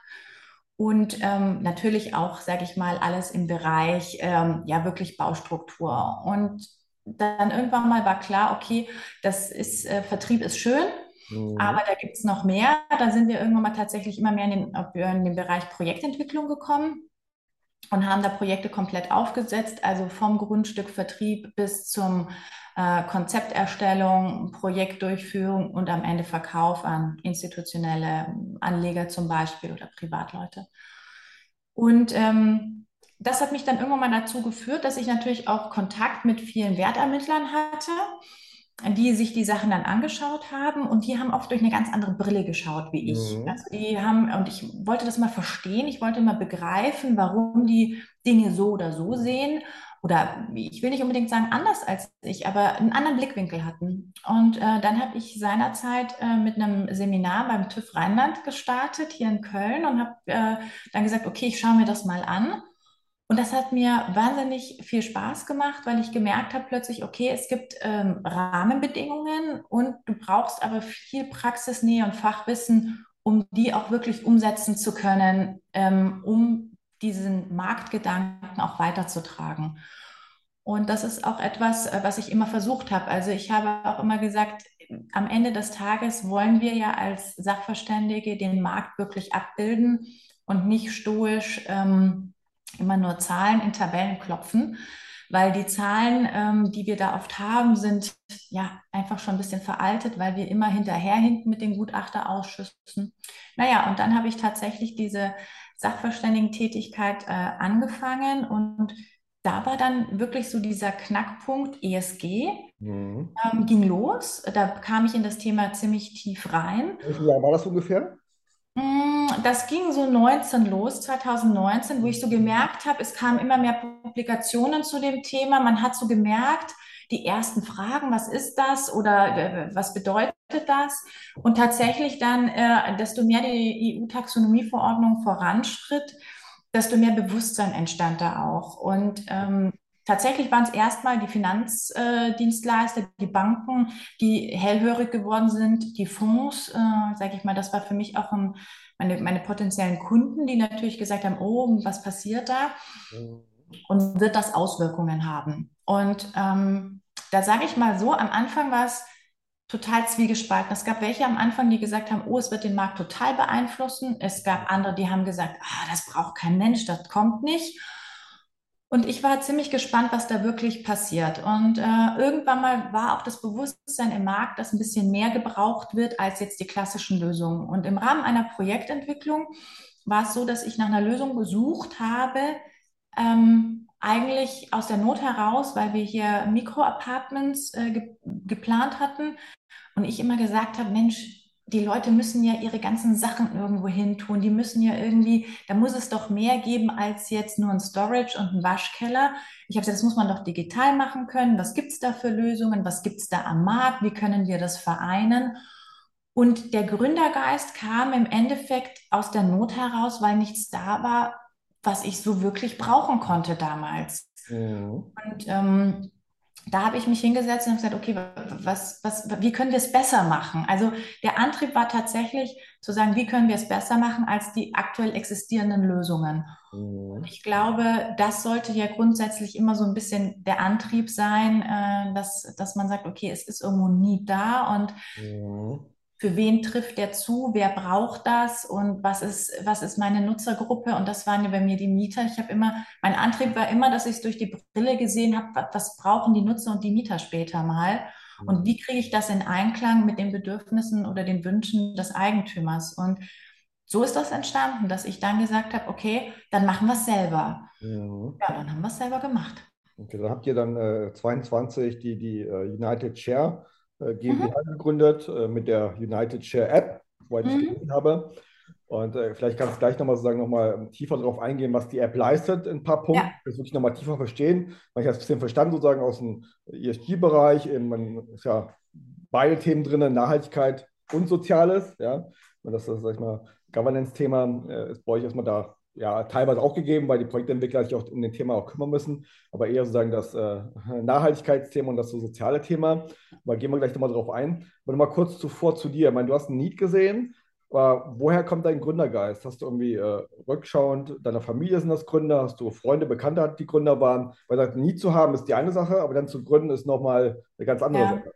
Und 0.76 1.18
ähm, 1.22 1.62
natürlich 1.62 2.14
auch, 2.14 2.40
sage 2.40 2.64
ich 2.64 2.76
mal, 2.76 2.98
alles 2.98 3.30
im 3.30 3.46
Bereich 3.46 4.18
ähm, 4.20 4.64
ja 4.66 4.84
wirklich 4.84 5.16
Baustruktur. 5.16 6.22
Und 6.24 6.66
dann 7.04 7.50
irgendwann 7.50 7.88
mal 7.88 8.04
war 8.04 8.18
klar, 8.18 8.58
okay, 8.60 8.88
das 9.22 9.50
ist 9.50 9.86
äh, 9.86 10.02
Vertrieb 10.02 10.42
ist 10.42 10.58
schön, 10.58 10.84
Mhm. 11.31 11.58
Aber 11.58 11.82
da 11.87 11.94
gibt 11.94 12.17
es 12.17 12.25
noch 12.25 12.44
mehr. 12.44 12.76
Da 12.99 13.11
sind 13.11 13.28
wir 13.28 13.38
irgendwann 13.38 13.62
mal 13.62 13.73
tatsächlich 13.73 14.19
immer 14.19 14.32
mehr 14.32 14.44
in 14.44 14.50
den, 14.50 14.75
in 14.94 15.25
den 15.25 15.37
Bereich 15.37 15.69
Projektentwicklung 15.70 16.49
gekommen 16.49 17.08
und 17.90 18.08
haben 18.08 18.23
da 18.23 18.28
Projekte 18.28 18.69
komplett 18.69 19.11
aufgesetzt, 19.11 19.84
also 19.84 20.08
vom 20.08 20.38
Grundstückvertrieb 20.38 21.55
bis 21.56 21.88
zum 21.88 22.28
äh, 22.76 23.02
Konzepterstellung, 23.05 24.52
Projektdurchführung 24.52 25.70
und 25.70 25.88
am 25.88 26.05
Ende 26.05 26.25
Verkauf 26.25 26.84
an 26.84 27.19
institutionelle 27.23 28.34
Anleger 28.61 29.08
zum 29.08 29.28
Beispiel 29.28 29.73
oder 29.73 29.90
Privatleute. 29.99 30.67
Und 31.75 32.12
ähm, 32.14 32.87
das 33.19 33.40
hat 33.40 33.52
mich 33.52 33.64
dann 33.64 33.78
irgendwann 33.78 34.00
mal 34.00 34.20
dazu 34.20 34.43
geführt, 34.43 34.84
dass 34.84 34.96
ich 34.96 35.06
natürlich 35.06 35.49
auch 35.49 35.70
Kontakt 35.70 36.25
mit 36.25 36.40
vielen 36.40 36.76
Wertermittlern 36.76 37.52
hatte 37.52 37.93
die 38.84 39.14
sich 39.14 39.32
die 39.32 39.44
Sachen 39.44 39.70
dann 39.70 39.84
angeschaut 39.84 40.52
haben 40.52 40.87
und 40.87 41.06
die 41.06 41.19
haben 41.19 41.32
oft 41.32 41.50
durch 41.50 41.62
eine 41.62 41.70
ganz 41.70 41.93
andere 41.93 42.12
Brille 42.12 42.44
geschaut 42.44 42.93
wie 42.93 43.11
ich. 43.11 43.37
Mhm. 43.37 43.49
Also 43.49 43.64
die 43.73 43.99
haben, 43.99 44.31
und 44.32 44.49
ich 44.49 44.70
wollte 44.87 45.06
das 45.06 45.19
mal 45.19 45.28
verstehen, 45.28 45.88
ich 45.88 46.00
wollte 46.00 46.20
mal 46.20 46.37
begreifen, 46.37 47.17
warum 47.17 47.67
die 47.67 48.02
Dinge 48.26 48.52
so 48.52 48.73
oder 48.73 48.93
so 48.93 49.14
sehen 49.14 49.62
oder 50.02 50.46
ich 50.55 50.82
will 50.82 50.90
nicht 50.90 51.02
unbedingt 51.02 51.31
sagen 51.31 51.49
anders 51.50 51.82
als 51.82 52.12
ich, 52.23 52.46
aber 52.46 52.76
einen 52.76 52.93
anderen 52.93 53.17
Blickwinkel 53.17 53.64
hatten. 53.64 54.12
Und 54.25 54.56
äh, 54.56 54.81
dann 54.81 55.00
habe 55.00 55.17
ich 55.17 55.40
seinerzeit 55.40 56.14
äh, 56.20 56.37
mit 56.37 56.56
einem 56.56 56.94
Seminar 56.94 57.49
beim 57.49 57.69
TÜV 57.69 57.94
Rheinland 57.94 58.44
gestartet, 58.44 59.11
hier 59.11 59.28
in 59.28 59.40
Köln, 59.40 59.84
und 59.84 59.99
habe 59.99 60.14
äh, 60.26 60.56
dann 60.93 61.02
gesagt, 61.02 61.26
okay, 61.26 61.46
ich 61.46 61.58
schaue 61.58 61.75
mir 61.75 61.87
das 61.87 62.05
mal 62.05 62.23
an. 62.23 62.62
Und 63.28 63.38
das 63.38 63.52
hat 63.52 63.73
mir 63.73 64.06
wahnsinnig 64.14 64.81
viel 64.84 65.02
Spaß 65.02 65.46
gemacht, 65.46 65.82
weil 65.84 66.00
ich 66.00 66.12
gemerkt 66.12 66.55
habe 66.55 66.67
plötzlich, 66.69 67.02
okay, 67.02 67.28
es 67.28 67.49
gibt 67.49 67.75
ähm, 67.81 68.20
Rahmenbedingungen 68.25 69.62
und 69.69 69.96
du 70.05 70.14
brauchst 70.14 70.62
aber 70.62 70.81
viel 70.81 71.25
Praxisnähe 71.25 72.05
und 72.05 72.14
Fachwissen, 72.14 73.05
um 73.25 73.44
die 73.50 73.75
auch 73.75 73.90
wirklich 73.90 74.25
umsetzen 74.25 74.76
zu 74.76 74.94
können, 74.94 75.61
ähm, 75.73 76.23
um 76.25 76.76
diesen 77.02 77.55
Marktgedanken 77.55 78.61
auch 78.61 78.78
weiterzutragen. 78.78 79.78
Und 80.62 80.88
das 80.88 81.02
ist 81.02 81.25
auch 81.25 81.40
etwas, 81.40 81.87
äh, 81.87 82.00
was 82.02 82.19
ich 82.19 82.31
immer 82.31 82.46
versucht 82.46 82.93
habe. 82.93 83.06
Also 83.06 83.32
ich 83.32 83.50
habe 83.50 83.88
auch 83.88 84.00
immer 84.00 84.19
gesagt, 84.19 84.62
am 85.12 85.26
Ende 85.28 85.52
des 85.52 85.73
Tages 85.73 86.28
wollen 86.28 86.61
wir 86.61 86.75
ja 86.75 86.94
als 86.94 87.34
Sachverständige 87.34 88.37
den 88.37 88.62
Markt 88.62 88.99
wirklich 88.99 89.34
abbilden 89.34 90.06
und 90.44 90.69
nicht 90.69 90.93
stoisch 90.93 91.64
ähm, 91.67 92.34
immer 92.78 92.96
nur 92.96 93.18
Zahlen 93.18 93.60
in 93.60 93.72
Tabellen 93.72 94.18
klopfen, 94.18 94.78
weil 95.30 95.52
die 95.52 95.66
Zahlen, 95.66 96.28
ähm, 96.32 96.72
die 96.72 96.86
wir 96.86 96.96
da 96.96 97.16
oft 97.16 97.38
haben, 97.38 97.76
sind 97.76 98.14
ja 98.50 98.80
einfach 98.92 99.18
schon 99.18 99.34
ein 99.34 99.38
bisschen 99.38 99.60
veraltet, 99.60 100.18
weil 100.18 100.36
wir 100.36 100.48
immer 100.48 100.68
hinterherhinken 100.68 101.50
mit 101.50 101.60
den 101.60 101.76
Gutachterausschüssen. 101.76 103.12
Naja, 103.56 103.88
und 103.88 103.98
dann 103.98 104.16
habe 104.16 104.28
ich 104.28 104.36
tatsächlich 104.36 104.94
diese 104.94 105.34
Sachverständigentätigkeit 105.76 107.24
äh, 107.26 107.32
angefangen 107.32 108.44
und 108.44 108.94
da 109.42 109.64
war 109.64 109.76
dann 109.76 110.18
wirklich 110.18 110.50
so 110.50 110.58
dieser 110.58 110.90
Knackpunkt 110.90 111.78
ESG, 111.80 112.48
mhm. 112.80 113.32
ähm, 113.44 113.66
ging 113.66 113.84
los. 113.84 114.42
Da 114.52 114.66
kam 114.66 115.06
ich 115.06 115.14
in 115.14 115.22
das 115.22 115.38
Thema 115.38 115.72
ziemlich 115.72 116.20
tief 116.20 116.52
rein. 116.52 116.98
Wie 117.06 117.26
Jahr 117.26 117.42
war 117.42 117.52
das 117.52 117.64
ungefähr? 117.64 118.18
Mm, 118.76 119.28
das 119.43 119.67
ging 119.67 119.90
so 119.93 120.05
19 120.05 120.67
los, 120.67 121.00
2019, 121.00 122.02
wo 122.02 122.06
ich 122.06 122.20
so 122.20 122.28
gemerkt 122.28 122.84
habe, 122.84 123.00
es 123.00 123.14
kamen 123.14 123.38
immer 123.38 123.56
mehr 123.56 123.81
Publikationen 124.02 124.84
zu 124.84 125.00
dem 125.00 125.23
Thema. 125.23 125.61
Man 125.61 125.82
hat 125.82 125.96
so 125.96 126.06
gemerkt, 126.06 126.75
die 127.11 127.25
ersten 127.25 127.62
Fragen, 127.62 128.11
was 128.11 128.28
ist 128.28 128.56
das 128.56 128.93
oder 128.93 129.37
äh, 129.37 129.75
was 129.75 129.94
bedeutet 129.94 130.34
das? 130.67 131.05
Und 131.43 131.56
tatsächlich 131.56 132.19
dann, 132.19 132.49
äh, 132.49 132.96
desto 132.99 133.25
mehr 133.25 133.40
die 133.40 133.99
EU-Taxonomieverordnung 134.02 135.23
voranschritt, 135.23 136.14
desto 136.75 136.96
mehr 136.99 137.12
Bewusstsein 137.12 137.73
entstand 137.73 138.20
da 138.20 138.44
auch. 138.44 138.76
Und 138.76 139.25
ähm, 139.28 139.73
Tatsächlich 140.06 140.52
waren 140.52 140.62
es 140.62 140.70
erstmal 140.70 141.18
die 141.18 141.26
Finanzdienstleister, 141.26 143.08
die 143.20 143.26
Banken, 143.26 143.92
die 144.20 144.56
hellhörig 144.56 145.10
geworden 145.10 145.50
sind, 145.50 145.98
die 145.98 146.06
Fonds, 146.06 146.68
äh, 146.68 147.16
sage 147.16 147.34
ich 147.36 147.42
mal, 147.42 147.54
das 147.54 147.72
war 147.72 147.82
für 147.82 147.94
mich 147.94 148.16
auch 148.16 148.30
ein, 148.30 148.54
meine, 148.98 149.20
meine 149.20 149.40
potenziellen 149.40 149.98
Kunden, 149.98 150.46
die 150.46 150.56
natürlich 150.56 150.98
gesagt 150.98 151.24
haben, 151.24 151.38
oh, 151.40 151.80
was 151.84 152.02
passiert 152.02 152.48
da? 152.48 152.70
Und 153.88 154.20
wird 154.20 154.36
das 154.36 154.54
Auswirkungen 154.54 155.26
haben? 155.26 155.70
Und 155.84 156.32
ähm, 156.36 157.02
da 157.32 157.42
sage 157.42 157.64
ich 157.64 157.76
mal 157.76 157.98
so, 157.98 158.12
am 158.12 158.30
Anfang 158.30 158.70
war 158.70 158.86
es 158.86 159.04
total 159.68 160.06
zwiegespalten. 160.06 160.72
Es 160.72 160.84
gab 160.84 161.00
welche 161.00 161.24
am 161.24 161.36
Anfang, 161.36 161.68
die 161.68 161.80
gesagt 161.80 162.12
haben, 162.12 162.22
oh, 162.26 162.38
es 162.38 162.52
wird 162.52 162.62
den 162.62 162.76
Markt 162.76 162.98
total 162.98 163.34
beeinflussen. 163.34 164.16
Es 164.20 164.44
gab 164.44 164.70
andere, 164.70 164.94
die 164.94 165.10
haben 165.10 165.24
gesagt, 165.24 165.56
ah, 165.60 165.90
das 165.90 166.06
braucht 166.06 166.36
kein 166.36 166.58
Mensch, 166.58 166.84
das 166.84 167.08
kommt 167.08 167.42
nicht. 167.42 167.76
Und 168.88 169.04
ich 169.06 169.22
war 169.22 169.40
ziemlich 169.40 169.70
gespannt, 169.70 170.12
was 170.12 170.28
da 170.28 170.44
wirklich 170.44 170.84
passiert. 170.84 171.42
Und 171.44 171.78
äh, 171.78 172.18
irgendwann 172.18 172.60
mal 172.60 172.92
war 172.92 173.16
auch 173.16 173.22
das 173.22 173.40
Bewusstsein 173.40 174.12
im 174.12 174.22
Markt, 174.24 174.58
dass 174.58 174.72
ein 174.72 174.78
bisschen 174.78 175.10
mehr 175.10 175.30
gebraucht 175.30 175.96
wird 175.96 176.20
als 176.20 176.38
jetzt 176.38 176.60
die 176.60 176.68
klassischen 176.68 177.18
Lösungen. 177.18 177.68
Und 177.68 177.84
im 177.84 177.98
Rahmen 177.98 178.22
einer 178.22 178.44
Projektentwicklung 178.54 179.48
war 180.04 180.22
es 180.22 180.34
so, 180.34 180.44
dass 180.44 180.64
ich 180.64 180.78
nach 180.78 180.86
einer 180.86 181.00
Lösung 181.00 181.36
gesucht 181.36 181.98
habe, 181.98 182.38
ähm, 183.16 183.88
eigentlich 183.98 184.72
aus 184.72 184.86
der 184.86 184.98
Not 184.98 185.20
heraus, 185.20 185.74
weil 185.74 185.92
wir 185.92 186.04
hier 186.04 186.46
Mikroapartments 186.46 187.74
äh, 187.74 187.90
ge 187.90 188.16
geplant 188.22 189.00
hatten 189.00 189.36
und 189.96 190.04
ich 190.04 190.20
immer 190.20 190.36
gesagt 190.36 190.78
habe, 190.78 190.90
Mensch, 190.90 191.45
die 191.68 191.84
Leute 191.84 192.12
müssen 192.12 192.44
ja 192.44 192.54
ihre 192.60 192.78
ganzen 192.78 193.16
Sachen 193.16 193.56
irgendwo 193.56 193.88
hin 193.88 194.18
tun. 194.18 194.40
Die 194.40 194.50
müssen 194.50 194.82
ja 194.82 194.94
irgendwie, 194.94 195.46
da 195.66 195.74
muss 195.74 195.94
es 195.94 196.08
doch 196.08 196.30
mehr 196.30 196.58
geben 196.58 196.90
als 196.90 197.28
jetzt 197.30 197.58
nur 197.58 197.70
ein 197.70 197.80
Storage 197.80 198.38
und 198.38 198.54
ein 198.54 198.62
Waschkeller. 198.62 199.34
Ich 199.68 199.76
habe 199.76 199.80
gesagt, 199.80 199.96
das 199.96 200.04
muss 200.04 200.14
man 200.14 200.28
doch 200.28 200.44
digital 200.44 200.96
machen 200.96 201.26
können. 201.26 201.58
Was 201.58 201.74
gibt 201.74 201.90
es 201.90 201.98
da 201.98 202.12
für 202.12 202.28
Lösungen? 202.28 202.84
Was 202.84 203.02
gibt 203.02 203.16
es 203.16 203.28
da 203.28 203.44
am 203.44 203.64
Markt? 203.64 204.02
Wie 204.02 204.12
können 204.12 204.46
wir 204.46 204.58
das 204.58 204.78
vereinen? 204.78 205.56
Und 206.34 206.72
der 206.72 206.84
Gründergeist 206.84 207.74
kam 207.74 208.12
im 208.12 208.26
Endeffekt 208.26 209.00
aus 209.10 209.32
der 209.32 209.42
Not 209.42 209.76
heraus, 209.76 210.22
weil 210.22 210.36
nichts 210.36 210.68
da 210.68 211.02
war, 211.02 211.40
was 211.82 212.04
ich 212.04 212.20
so 212.20 212.42
wirklich 212.42 212.78
brauchen 212.78 213.18
konnte 213.18 213.56
damals. 213.56 214.28
Mhm. 214.48 215.12
Und 215.24 215.44
ähm, 215.48 216.12
da 216.68 216.84
habe 216.84 216.96
ich 216.96 217.06
mich 217.06 217.20
hingesetzt 217.20 217.68
und 217.68 217.76
gesagt, 217.76 217.94
okay, 217.94 218.16
was, 218.60 219.00
was, 219.04 219.28
wie 219.40 219.52
können 219.52 219.70
wir 219.70 219.78
es 219.78 219.92
besser 219.92 220.24
machen? 220.24 220.64
Also 220.66 220.92
der 221.22 221.38
Antrieb 221.38 221.74
war 221.76 221.88
tatsächlich 221.88 222.60
zu 222.80 222.92
sagen, 222.92 223.14
wie 223.14 223.26
können 223.26 223.48
wir 223.48 223.54
es 223.54 223.68
besser 223.68 223.98
machen 223.98 224.24
als 224.24 224.52
die 224.52 224.74
aktuell 224.74 225.14
existierenden 225.14 225.84
Lösungen? 225.84 226.44
Mhm. 226.72 227.22
Ich 227.24 227.44
glaube, 227.44 228.14
das 228.18 228.42
sollte 228.42 228.72
ja 228.72 228.86
grundsätzlich 228.86 229.56
immer 229.56 229.76
so 229.76 229.84
ein 229.84 229.94
bisschen 229.94 230.42
der 230.42 230.60
Antrieb 230.60 231.08
sein, 231.08 231.62
äh, 231.62 232.14
dass, 232.14 232.42
dass 232.56 232.74
man 232.74 232.88
sagt, 232.88 233.06
okay, 233.06 233.30
es 233.30 233.46
ist 233.46 233.62
irgendwo 233.62 233.88
nie 233.88 234.24
da 234.24 234.74
und 234.74 234.92
mhm 235.18 235.86
für 236.18 236.34
wen 236.34 236.62
trifft 236.62 236.96
der 236.96 237.12
zu, 237.12 237.50
wer 237.52 237.68
braucht 237.68 238.26
das 238.26 238.64
und 238.64 239.02
was 239.02 239.20
ist, 239.20 239.52
was 239.64 239.82
ist 239.82 239.99
meine 239.99 240.23
Nutzergruppe? 240.23 240.96
Und 240.96 241.06
das 241.06 241.26
waren 241.26 241.44
ja 241.44 241.50
bei 241.50 241.61
mir 241.61 241.76
die 241.76 241.88
Mieter. 241.88 242.25
Ich 242.25 242.38
habe 242.38 242.50
immer, 242.50 242.85
mein 243.02 243.14
Antrieb 243.14 243.54
war 243.54 243.68
immer, 243.68 243.90
dass 243.90 244.06
ich 244.06 244.16
es 244.16 244.23
durch 244.23 244.38
die 244.38 244.56
Brille 244.73 244.96
gesehen 244.96 245.37
habe, 245.37 245.68
was 245.73 245.96
brauchen 245.96 246.32
die 246.32 246.40
Nutzer 246.40 246.73
und 246.73 246.85
die 246.85 246.90
Mieter 246.90 247.18
später 247.18 247.62
mal? 247.62 248.00
Und 248.44 248.66
wie 248.66 248.76
kriege 248.76 248.99
ich 248.99 249.11
das 249.11 249.30
in 249.30 249.42
Einklang 249.42 250.04
mit 250.04 250.18
den 250.18 250.32
Bedürfnissen 250.32 251.06
oder 251.06 251.25
den 251.25 251.44
Wünschen 251.44 251.94
des 251.96 252.14
Eigentümers? 252.14 252.94
Und 252.94 253.18
so 253.87 254.02
ist 254.02 254.16
das 254.16 254.30
entstanden, 254.30 254.88
dass 254.88 255.04
ich 255.04 255.20
dann 255.20 255.38
gesagt 255.38 255.73
habe, 255.73 255.88
okay, 255.88 256.32
dann 256.50 256.66
machen 256.66 256.87
wir 256.87 256.94
es 256.94 257.06
selber. 257.06 257.68
Ja. 257.80 257.88
ja, 257.88 258.54
dann 258.54 258.70
haben 258.70 258.80
wir 258.80 258.88
es 258.88 258.99
selber 258.99 259.20
gemacht. 259.20 259.54
Okay, 259.96 260.18
dann 260.18 260.30
habt 260.30 260.46
ihr 260.46 260.54
dann 260.54 260.76
äh, 260.76 261.12
22 261.14 261.99
die, 261.99 262.18
die 262.18 262.46
uh, 262.46 262.61
United 262.61 263.18
Share 263.18 263.64
äh, 263.64 263.75
GmbH 263.98 264.54
mhm. 264.64 264.72
gegründet 264.72 265.28
äh, 265.28 265.48
mit 265.48 265.68
der 265.68 265.96
United 265.98 266.44
Share 266.44 266.68
App, 266.68 267.02
soweit 267.28 267.46
ich 267.46 267.54
mhm. 267.54 267.60
gelesen 267.60 267.92
habe. 267.92 268.30
Und 268.88 269.16
äh, 269.16 269.34
vielleicht 269.34 269.58
kannst 269.58 269.74
du 269.74 269.78
gleich 269.80 269.98
nochmal 269.98 270.16
sozusagen 270.16 270.38
nochmal 270.38 270.88
tiefer 270.90 271.16
darauf 271.16 271.40
eingehen, 271.40 271.72
was 271.72 271.88
die 271.88 271.98
App 271.98 272.14
leistet, 272.14 272.66
in 272.66 272.78
ein 272.78 272.82
paar 272.84 273.02
Punkten, 273.02 273.26
ja. 273.26 273.32
das 273.44 273.56
wirklich 273.56 273.72
nochmal 273.72 273.94
tiefer 273.94 274.16
verstehen. 274.16 274.76
Weil 274.94 275.02
ich 275.02 275.08
habe 275.08 275.10
es 275.10 275.16
ein 275.16 275.20
bisschen 275.20 275.38
verstanden, 275.40 275.72
sozusagen 275.72 276.00
aus 276.00 276.18
dem 276.18 276.44
ESG-Bereich, 276.66 277.68
man 277.80 278.28
ist 278.28 278.44
ja 278.44 278.68
beide 279.30 279.58
Themen 279.58 279.82
drin, 279.82 280.12
Nachhaltigkeit 280.12 280.86
und 281.12 281.28
Soziales, 281.28 281.96
ja. 281.98 282.28
Und 282.62 282.72
das 282.72 282.86
ist, 282.86 283.00
sag 283.00 283.14
ich 283.14 283.20
mal, 283.20 283.44
Governance-Thema 283.72 284.64
äh, 284.68 284.92
ist 284.92 285.04
bei 285.04 285.12
euch 285.12 285.24
erstmal 285.24 285.44
da 285.44 285.76
ja, 285.96 286.24
teilweise 286.24 286.60
auch 286.60 286.74
gegeben, 286.74 287.08
weil 287.08 287.18
die 287.18 287.24
Projektentwickler 287.24 287.84
sich 287.84 287.94
auch 287.94 288.06
um 288.10 288.20
den 288.20 288.32
Thema 288.32 288.54
auch 288.54 288.66
kümmern 288.66 288.90
müssen, 288.90 289.26
aber 289.50 289.66
eher 289.68 289.84
sozusagen 289.84 290.10
das 290.10 290.34
äh, 290.34 290.62
Nachhaltigkeitsthema 291.02 291.88
und 291.88 291.96
das 291.96 292.10
so 292.10 292.20
soziale 292.20 292.60
Thema. 292.60 293.06
Aber 293.44 293.56
gehen 293.56 293.70
wir 293.70 293.78
gleich 293.78 293.94
nochmal 293.94 294.12
drauf 294.12 294.30
ein. 294.30 294.66
Aber 294.84 294.96
nochmal 294.96 295.14
kurz 295.14 295.38
zuvor 295.38 295.74
zu 295.74 295.88
dir. 295.88 296.08
Ich 296.08 296.14
meine, 296.14 296.28
du 296.28 296.34
hast 296.34 296.50
ein 296.50 296.56
Need 296.56 296.76
gesehen. 296.76 297.34
Aber 297.70 298.14
woher 298.16 298.44
kommt 298.44 298.64
dein 298.64 298.80
Gründergeist? 298.80 299.44
Hast 299.44 299.60
du 299.60 299.66
irgendwie 299.66 299.94
äh, 299.94 300.22
rückschauend, 300.46 301.16
deiner 301.22 301.40
Familie 301.40 301.80
sind 301.80 301.88
das 301.88 302.06
Gründer? 302.06 302.42
Hast 302.42 302.60
du 302.60 302.70
Freunde, 302.70 303.06
Bekannte, 303.06 303.54
die 303.58 303.66
Gründer 303.66 304.00
waren? 304.00 304.34
Weil 304.48 304.60
ein 304.60 304.80
Need 304.80 305.00
zu 305.00 305.14
haben 305.14 305.34
ist 305.34 305.44
die 305.44 305.54
eine 305.54 305.72
Sache, 305.72 306.00
aber 306.00 306.14
dann 306.14 306.28
zu 306.28 306.44
gründen 306.44 306.70
ist 306.70 306.86
nochmal 306.86 307.42
eine 307.58 307.66
ganz 307.66 307.82
andere 307.82 308.02
ja. 308.02 308.08
Sache. 308.10 308.32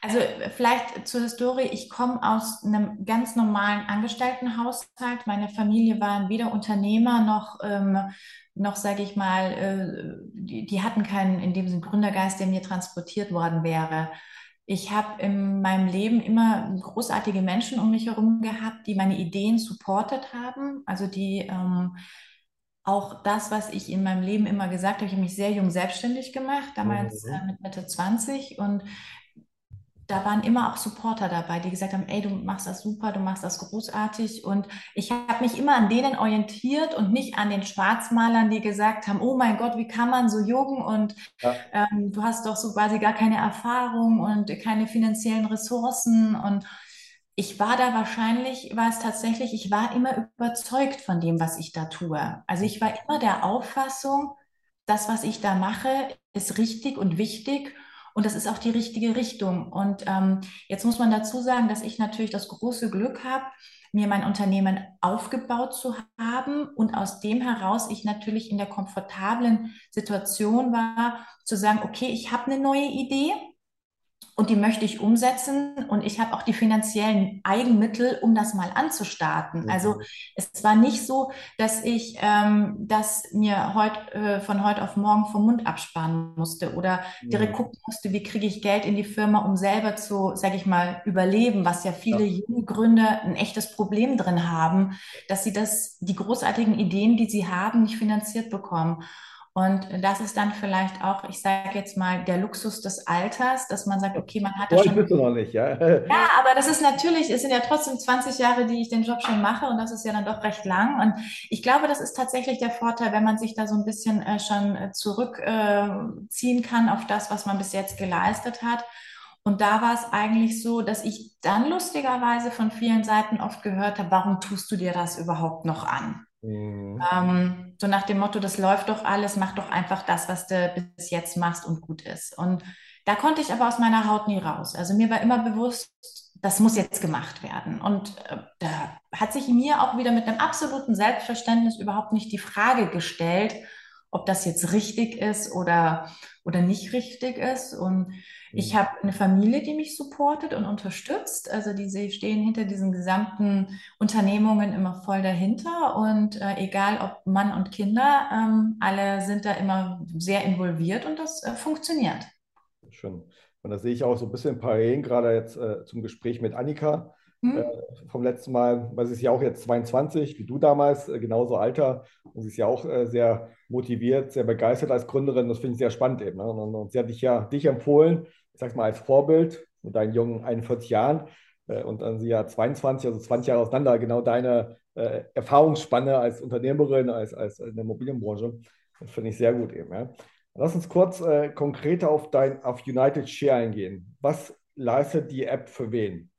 Also 0.00 0.18
vielleicht 0.56 1.08
zur 1.08 1.22
Historie. 1.22 1.68
Ich 1.72 1.90
komme 1.90 2.22
aus 2.22 2.62
einem 2.62 3.04
ganz 3.04 3.34
normalen 3.34 3.86
Angestelltenhaushalt. 3.86 5.26
Meine 5.26 5.48
Familie 5.48 6.00
waren 6.00 6.28
weder 6.28 6.52
Unternehmer 6.52 7.24
noch, 7.24 7.58
ähm, 7.64 7.98
noch 8.54 8.76
sage 8.76 9.02
ich 9.02 9.16
mal, 9.16 9.52
äh, 9.52 10.28
die, 10.32 10.66
die, 10.66 10.82
hatten 10.82 11.02
keinen 11.02 11.40
in 11.40 11.52
dem 11.52 11.68
Sinne 11.68 11.80
Gründergeist, 11.80 12.38
der 12.38 12.46
mir 12.46 12.62
transportiert 12.62 13.32
worden 13.32 13.64
wäre. 13.64 14.10
Ich 14.66 14.92
habe 14.92 15.20
in 15.20 15.62
meinem 15.62 15.88
Leben 15.88 16.20
immer 16.20 16.76
großartige 16.80 17.42
Menschen 17.42 17.80
um 17.80 17.90
mich 17.90 18.06
herum 18.06 18.40
gehabt, 18.40 18.86
die 18.86 18.94
meine 18.94 19.18
Ideen 19.18 19.58
supportet 19.58 20.32
haben, 20.32 20.82
also 20.86 21.08
die 21.08 21.38
ähm, 21.38 21.96
auch 22.84 23.22
das, 23.22 23.50
was 23.50 23.70
ich 23.70 23.90
in 23.90 24.02
meinem 24.02 24.22
Leben 24.22 24.46
immer 24.46 24.68
gesagt 24.68 24.96
habe, 24.96 25.06
ich 25.06 25.12
habe 25.12 25.22
mich 25.22 25.36
sehr 25.36 25.52
jung 25.52 25.70
selbstständig 25.70 26.32
gemacht, 26.32 26.70
damals 26.76 27.24
mhm. 27.24 27.32
äh, 27.32 27.46
mit 27.46 27.60
Mitte 27.60 27.86
20 27.86 28.58
und 28.58 28.82
da 30.08 30.24
waren 30.24 30.42
immer 30.42 30.72
auch 30.72 30.78
Supporter 30.78 31.28
dabei, 31.28 31.60
die 31.60 31.68
gesagt 31.68 31.92
haben, 31.92 32.08
ey, 32.08 32.22
du 32.22 32.30
machst 32.30 32.66
das 32.66 32.80
super, 32.80 33.12
du 33.12 33.20
machst 33.20 33.44
das 33.44 33.58
großartig. 33.58 34.42
Und 34.42 34.66
ich 34.94 35.10
habe 35.10 35.44
mich 35.44 35.58
immer 35.58 35.76
an 35.76 35.90
denen 35.90 36.16
orientiert 36.16 36.94
und 36.94 37.12
nicht 37.12 37.36
an 37.36 37.50
den 37.50 37.62
Schwarzmalern, 37.62 38.48
die 38.48 38.62
gesagt 38.62 39.06
haben, 39.06 39.20
oh 39.20 39.36
mein 39.36 39.58
Gott, 39.58 39.76
wie 39.76 39.86
kann 39.86 40.08
man 40.08 40.30
so 40.30 40.40
jung 40.40 40.82
und 40.82 41.14
ja. 41.42 41.54
ähm, 41.72 42.10
du 42.10 42.22
hast 42.22 42.46
doch 42.46 42.56
so 42.56 42.72
quasi 42.72 42.98
gar 42.98 43.12
keine 43.12 43.36
Erfahrung 43.36 44.20
und 44.20 44.50
keine 44.62 44.86
finanziellen 44.86 45.44
Ressourcen. 45.44 46.34
Und 46.34 46.64
ich 47.34 47.60
war 47.60 47.76
da 47.76 47.92
wahrscheinlich, 47.92 48.74
war 48.74 48.88
es 48.88 49.00
tatsächlich, 49.00 49.52
ich 49.52 49.70
war 49.70 49.94
immer 49.94 50.30
überzeugt 50.38 51.02
von 51.02 51.20
dem, 51.20 51.38
was 51.38 51.58
ich 51.58 51.72
da 51.72 51.84
tue. 51.84 52.42
Also 52.46 52.64
ich 52.64 52.80
war 52.80 52.94
immer 53.04 53.18
der 53.18 53.44
Auffassung, 53.44 54.32
das, 54.86 55.06
was 55.10 55.22
ich 55.22 55.42
da 55.42 55.54
mache, 55.54 55.90
ist 56.32 56.56
richtig 56.56 56.96
und 56.96 57.18
wichtig 57.18 57.74
und 58.18 58.26
das 58.26 58.34
ist 58.34 58.48
auch 58.48 58.58
die 58.58 58.70
richtige 58.70 59.14
Richtung. 59.14 59.70
Und 59.70 60.02
ähm, 60.08 60.40
jetzt 60.66 60.84
muss 60.84 60.98
man 60.98 61.12
dazu 61.12 61.40
sagen, 61.40 61.68
dass 61.68 61.82
ich 61.82 62.00
natürlich 62.00 62.32
das 62.32 62.48
große 62.48 62.90
Glück 62.90 63.22
habe, 63.22 63.44
mir 63.92 64.08
mein 64.08 64.24
Unternehmen 64.24 64.80
aufgebaut 65.00 65.72
zu 65.72 65.94
haben 66.18 66.66
und 66.66 66.94
aus 66.94 67.20
dem 67.20 67.40
heraus 67.40 67.88
ich 67.92 68.02
natürlich 68.02 68.50
in 68.50 68.58
der 68.58 68.66
komfortablen 68.66 69.72
Situation 69.92 70.72
war, 70.72 71.24
zu 71.44 71.56
sagen, 71.56 71.82
okay, 71.84 72.08
ich 72.08 72.32
habe 72.32 72.50
eine 72.50 72.60
neue 72.60 72.86
Idee 72.86 73.34
und 74.38 74.50
die 74.50 74.56
möchte 74.56 74.84
ich 74.84 75.00
umsetzen 75.00 75.86
und 75.88 76.04
ich 76.04 76.20
habe 76.20 76.32
auch 76.32 76.42
die 76.42 76.52
finanziellen 76.52 77.40
Eigenmittel, 77.42 78.20
um 78.22 78.36
das 78.36 78.54
mal 78.54 78.70
anzustarten. 78.72 79.64
Mhm. 79.64 79.68
Also 79.68 79.96
es 80.36 80.62
war 80.62 80.76
nicht 80.76 81.04
so, 81.04 81.32
dass 81.58 81.82
ich 81.82 82.18
ähm, 82.22 82.76
das 82.78 83.24
mir 83.32 83.74
heut, 83.74 84.14
äh, 84.14 84.38
von 84.38 84.62
heute 84.62 84.82
auf 84.82 84.96
morgen 84.96 85.26
vom 85.26 85.44
Mund 85.44 85.66
absparen 85.66 86.34
musste 86.36 86.74
oder 86.74 87.00
mhm. 87.20 87.30
direkt 87.30 87.54
gucken 87.54 87.80
musste, 87.84 88.12
wie 88.12 88.22
kriege 88.22 88.46
ich 88.46 88.62
Geld 88.62 88.84
in 88.84 88.94
die 88.94 89.02
Firma, 89.02 89.40
um 89.40 89.56
selber 89.56 89.96
zu, 89.96 90.36
sage 90.36 90.54
ich 90.54 90.66
mal, 90.66 91.02
überleben, 91.04 91.64
was 91.64 91.82
ja 91.82 91.90
viele 91.90 92.22
ja. 92.22 92.40
junge 92.46 92.64
Gründer 92.64 93.22
ein 93.24 93.34
echtes 93.34 93.74
Problem 93.74 94.16
drin 94.16 94.48
haben, 94.48 94.96
dass 95.26 95.42
sie 95.42 95.52
das, 95.52 95.98
die 95.98 96.14
großartigen 96.14 96.78
Ideen, 96.78 97.16
die 97.16 97.28
sie 97.28 97.48
haben, 97.48 97.82
nicht 97.82 97.96
finanziert 97.96 98.50
bekommen. 98.50 99.02
Und 99.54 99.88
das 100.02 100.20
ist 100.20 100.36
dann 100.36 100.52
vielleicht 100.52 101.02
auch, 101.02 101.24
ich 101.28 101.40
sage 101.42 101.70
jetzt 101.74 101.96
mal, 101.96 102.24
der 102.24 102.38
Luxus 102.38 102.80
des 102.80 103.06
Alters, 103.06 103.66
dass 103.66 103.86
man 103.86 103.98
sagt, 103.98 104.16
okay, 104.16 104.40
man 104.40 104.52
hat 104.54 104.70
das 104.70 104.84
schon. 104.84 104.94
Bist 104.94 105.10
du 105.10 105.16
noch 105.16 105.30
nicht, 105.30 105.52
ja. 105.52 105.70
Ja, 105.80 106.28
aber 106.38 106.54
das 106.54 106.68
ist 106.68 106.80
natürlich, 106.80 107.30
es 107.30 107.42
sind 107.42 107.50
ja 107.50 107.60
trotzdem 107.60 107.98
20 107.98 108.38
Jahre, 108.38 108.66
die 108.66 108.80
ich 108.80 108.88
den 108.88 109.02
Job 109.02 109.20
schon 109.22 109.42
mache 109.42 109.66
und 109.66 109.78
das 109.78 109.90
ist 109.90 110.04
ja 110.04 110.12
dann 110.12 110.24
doch 110.24 110.42
recht 110.44 110.64
lang. 110.64 111.00
Und 111.00 111.14
ich 111.50 111.62
glaube, 111.62 111.88
das 111.88 112.00
ist 112.00 112.14
tatsächlich 112.14 112.58
der 112.58 112.70
Vorteil, 112.70 113.12
wenn 113.12 113.24
man 113.24 113.38
sich 113.38 113.54
da 113.54 113.66
so 113.66 113.74
ein 113.74 113.84
bisschen 113.84 114.22
äh, 114.22 114.38
schon 114.38 114.76
äh, 114.76 114.92
zurückziehen 114.92 116.58
äh, 116.58 116.62
kann 116.62 116.88
auf 116.88 117.06
das, 117.06 117.30
was 117.30 117.46
man 117.46 117.58
bis 117.58 117.72
jetzt 117.72 117.98
geleistet 117.98 118.62
hat. 118.62 118.84
Und 119.42 119.60
da 119.60 119.80
war 119.80 119.94
es 119.94 120.12
eigentlich 120.12 120.62
so, 120.62 120.82
dass 120.82 121.04
ich 121.04 121.36
dann 121.40 121.68
lustigerweise 121.68 122.50
von 122.50 122.70
vielen 122.70 123.02
Seiten 123.02 123.40
oft 123.40 123.62
gehört 123.62 123.98
habe, 123.98 124.10
warum 124.10 124.40
tust 124.40 124.70
du 124.70 124.76
dir 124.76 124.92
das 124.92 125.18
überhaupt 125.18 125.64
noch 125.64 125.84
an? 125.86 126.26
Mhm. 126.42 127.02
Ähm, 127.12 127.74
so 127.78 127.86
nach 127.86 128.04
dem 128.04 128.18
Motto, 128.18 128.40
das 128.40 128.58
läuft 128.58 128.88
doch 128.88 129.04
alles, 129.04 129.36
mach 129.36 129.54
doch 129.54 129.70
einfach 129.70 130.02
das, 130.04 130.28
was 130.28 130.46
du 130.46 130.90
bis 130.96 131.10
jetzt 131.10 131.36
machst 131.36 131.64
und 131.66 131.80
gut 131.80 132.02
ist. 132.02 132.36
Und 132.36 132.62
da 133.04 133.14
konnte 133.14 133.40
ich 133.40 133.52
aber 133.52 133.68
aus 133.68 133.78
meiner 133.78 134.06
Haut 134.08 134.28
nie 134.28 134.38
raus. 134.38 134.74
Also 134.74 134.94
mir 134.94 135.10
war 135.10 135.20
immer 135.20 135.38
bewusst, 135.38 135.90
das 136.40 136.60
muss 136.60 136.76
jetzt 136.76 137.00
gemacht 137.00 137.42
werden. 137.42 137.80
Und 137.80 138.16
äh, 138.28 138.36
da 138.58 138.98
hat 139.12 139.32
sich 139.32 139.48
mir 139.48 139.82
auch 139.82 139.96
wieder 139.96 140.12
mit 140.12 140.26
einem 140.26 140.38
absoluten 140.38 140.94
Selbstverständnis 140.94 141.78
überhaupt 141.78 142.12
nicht 142.12 142.30
die 142.30 142.38
Frage 142.38 142.88
gestellt, 142.88 143.54
ob 144.10 144.26
das 144.26 144.44
jetzt 144.44 144.72
richtig 144.72 145.18
ist 145.18 145.52
oder, 145.52 146.10
oder 146.44 146.60
nicht 146.60 146.92
richtig 146.92 147.36
ist. 147.38 147.74
Und 147.74 148.12
ich 148.52 148.72
mhm. 148.72 148.78
habe 148.78 148.90
eine 149.02 149.12
Familie, 149.12 149.62
die 149.62 149.74
mich 149.74 149.96
supportet 149.96 150.54
und 150.54 150.64
unterstützt. 150.64 151.50
Also 151.50 151.72
die 151.72 152.10
stehen 152.10 152.42
hinter 152.42 152.64
diesen 152.64 152.92
gesamten 152.92 153.78
Unternehmungen 153.98 154.72
immer 154.72 155.02
voll 155.02 155.22
dahinter. 155.22 155.96
Und 155.96 156.40
äh, 156.40 156.56
egal 156.58 156.98
ob 157.00 157.26
Mann 157.26 157.52
und 157.52 157.70
Kinder, 157.70 158.28
ähm, 158.32 158.76
alle 158.80 159.22
sind 159.22 159.44
da 159.44 159.52
immer 159.52 160.04
sehr 160.16 160.44
involviert 160.44 161.06
und 161.06 161.18
das 161.18 161.42
äh, 161.42 161.52
funktioniert. 161.52 162.26
Schön. 162.90 163.22
Und 163.62 163.70
da 163.70 163.78
sehe 163.78 163.92
ich 163.92 164.04
auch 164.04 164.16
so 164.16 164.26
ein 164.26 164.32
bisschen 164.32 164.60
Parallelen, 164.60 165.02
gerade 165.02 165.34
jetzt 165.34 165.56
äh, 165.56 165.84
zum 165.84 166.02
Gespräch 166.02 166.40
mit 166.40 166.54
Annika 166.54 167.14
mhm. 167.40 167.64
vom 168.08 168.22
letzten 168.22 168.52
Mal, 168.52 168.90
weil 168.94 169.06
sie 169.06 169.14
ist 169.14 169.22
ja 169.22 169.30
auch 169.30 169.42
jetzt 169.42 169.62
22, 169.62 170.38
wie 170.38 170.44
du 170.44 170.58
damals, 170.58 171.08
äh, 171.08 171.18
genauso 171.18 171.56
Alter. 171.56 172.04
Und 172.22 172.42
sie 172.42 172.48
ist 172.48 172.56
ja 172.56 172.66
auch 172.66 172.84
äh, 172.84 173.06
sehr 173.06 173.50
motiviert, 173.68 174.32
sehr 174.32 174.44
begeistert 174.44 174.90
als 174.90 175.06
Gründerin. 175.06 175.48
Das 175.48 175.58
finde 175.58 175.72
ich 175.72 175.78
sehr 175.78 175.90
spannend 175.90 176.22
eben. 176.22 176.38
Ne? 176.38 176.44
Und, 176.44 176.74
und, 176.74 176.92
sie 176.92 176.98
hat 176.98 177.08
dich 177.08 177.20
ja 177.20 177.44
dich 177.44 177.66
empfohlen, 177.66 178.26
ich 178.52 178.60
sag's 178.60 178.74
mal 178.74 178.84
als 178.84 178.98
Vorbild 178.98 179.66
mit 179.82 179.94
deinen 179.94 180.12
jungen 180.12 180.44
41 180.44 180.90
Jahren. 180.90 181.28
Und 181.84 182.00
dann 182.00 182.18
sie 182.18 182.28
ja 182.28 182.46
22, 182.46 183.08
also 183.08 183.20
20 183.20 183.48
Jahre 183.48 183.60
auseinander, 183.60 183.98
genau 183.98 184.22
deine 184.22 184.78
äh, 184.98 185.24
Erfahrungsspanne 185.34 186.18
als 186.18 186.40
Unternehmerin, 186.40 187.08
als, 187.08 187.32
als 187.32 187.60
in 187.60 187.74
der 187.74 187.84
Immobilienbranche. 187.84 188.58
Das 189.00 189.10
finde 189.10 189.30
ich 189.30 189.38
sehr 189.38 189.52
gut 189.52 189.72
eben. 189.72 189.92
Ja. 189.92 190.10
Lass 190.54 190.74
uns 190.74 190.88
kurz 190.88 191.20
äh, 191.20 191.50
konkreter 191.50 192.10
auf 192.10 192.30
dein 192.30 192.64
auf 192.64 192.84
United 192.84 193.28
Share 193.28 193.54
eingehen. 193.54 194.16
Was 194.20 194.58
leistet 194.74 195.30
die 195.30 195.44
App 195.44 195.68
für 195.68 195.92
wen? 195.92 196.30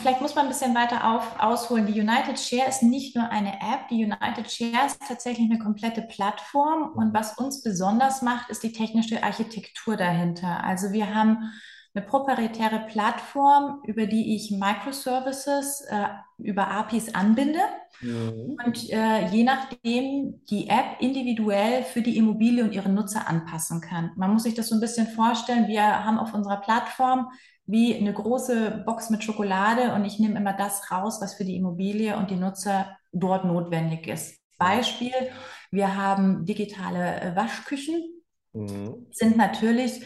Vielleicht 0.00 0.20
muss 0.20 0.34
man 0.34 0.46
ein 0.46 0.50
bisschen 0.50 0.74
weiter 0.74 1.10
auf, 1.10 1.38
ausholen. 1.38 1.86
Die 1.86 2.00
United 2.00 2.38
Share 2.38 2.68
ist 2.68 2.82
nicht 2.82 3.16
nur 3.16 3.28
eine 3.30 3.54
App, 3.54 3.88
die 3.90 4.04
United 4.04 4.50
Share 4.50 4.86
ist 4.86 5.00
tatsächlich 5.06 5.50
eine 5.50 5.58
komplette 5.58 6.02
Plattform. 6.02 6.92
Und 6.94 7.14
was 7.14 7.38
uns 7.38 7.62
besonders 7.62 8.22
macht, 8.22 8.50
ist 8.50 8.62
die 8.62 8.72
technische 8.72 9.22
Architektur 9.22 9.96
dahinter. 9.96 10.62
Also 10.64 10.92
wir 10.92 11.14
haben 11.14 11.52
eine 11.94 12.04
proprietäre 12.04 12.86
Plattform, 12.90 13.80
über 13.84 14.06
die 14.06 14.34
ich 14.34 14.50
Microservices 14.50 15.82
äh, 15.82 16.08
über 16.38 16.66
APIs 16.68 17.14
anbinde 17.14 17.60
mhm. 18.00 18.56
und 18.64 18.90
äh, 18.90 19.28
je 19.28 19.44
nachdem 19.44 20.44
die 20.50 20.68
App 20.68 20.96
individuell 20.98 21.84
für 21.84 22.02
die 22.02 22.16
Immobilie 22.16 22.64
und 22.64 22.74
ihre 22.74 22.88
Nutzer 22.88 23.28
anpassen 23.28 23.80
kann. 23.80 24.10
Man 24.16 24.32
muss 24.32 24.42
sich 24.42 24.54
das 24.54 24.68
so 24.68 24.74
ein 24.74 24.80
bisschen 24.80 25.06
vorstellen. 25.06 25.68
Wir 25.68 26.04
haben 26.04 26.18
auf 26.18 26.34
unserer 26.34 26.60
Plattform 26.60 27.28
wie 27.66 27.96
eine 27.96 28.12
große 28.12 28.82
Box 28.84 29.10
mit 29.10 29.24
Schokolade 29.24 29.94
und 29.94 30.04
ich 30.04 30.18
nehme 30.18 30.38
immer 30.38 30.52
das 30.52 30.90
raus, 30.90 31.18
was 31.20 31.34
für 31.34 31.44
die 31.44 31.56
Immobilie 31.56 32.16
und 32.16 32.30
die 32.30 32.36
Nutzer 32.36 32.96
dort 33.12 33.44
notwendig 33.44 34.06
ist. 34.06 34.38
Beispiel, 34.58 35.12
wir 35.70 35.96
haben 35.96 36.44
digitale 36.44 37.20
äh, 37.20 37.36
Waschküchen, 37.36 38.02
mhm. 38.52 39.06
sind 39.10 39.36
natürlich 39.36 40.04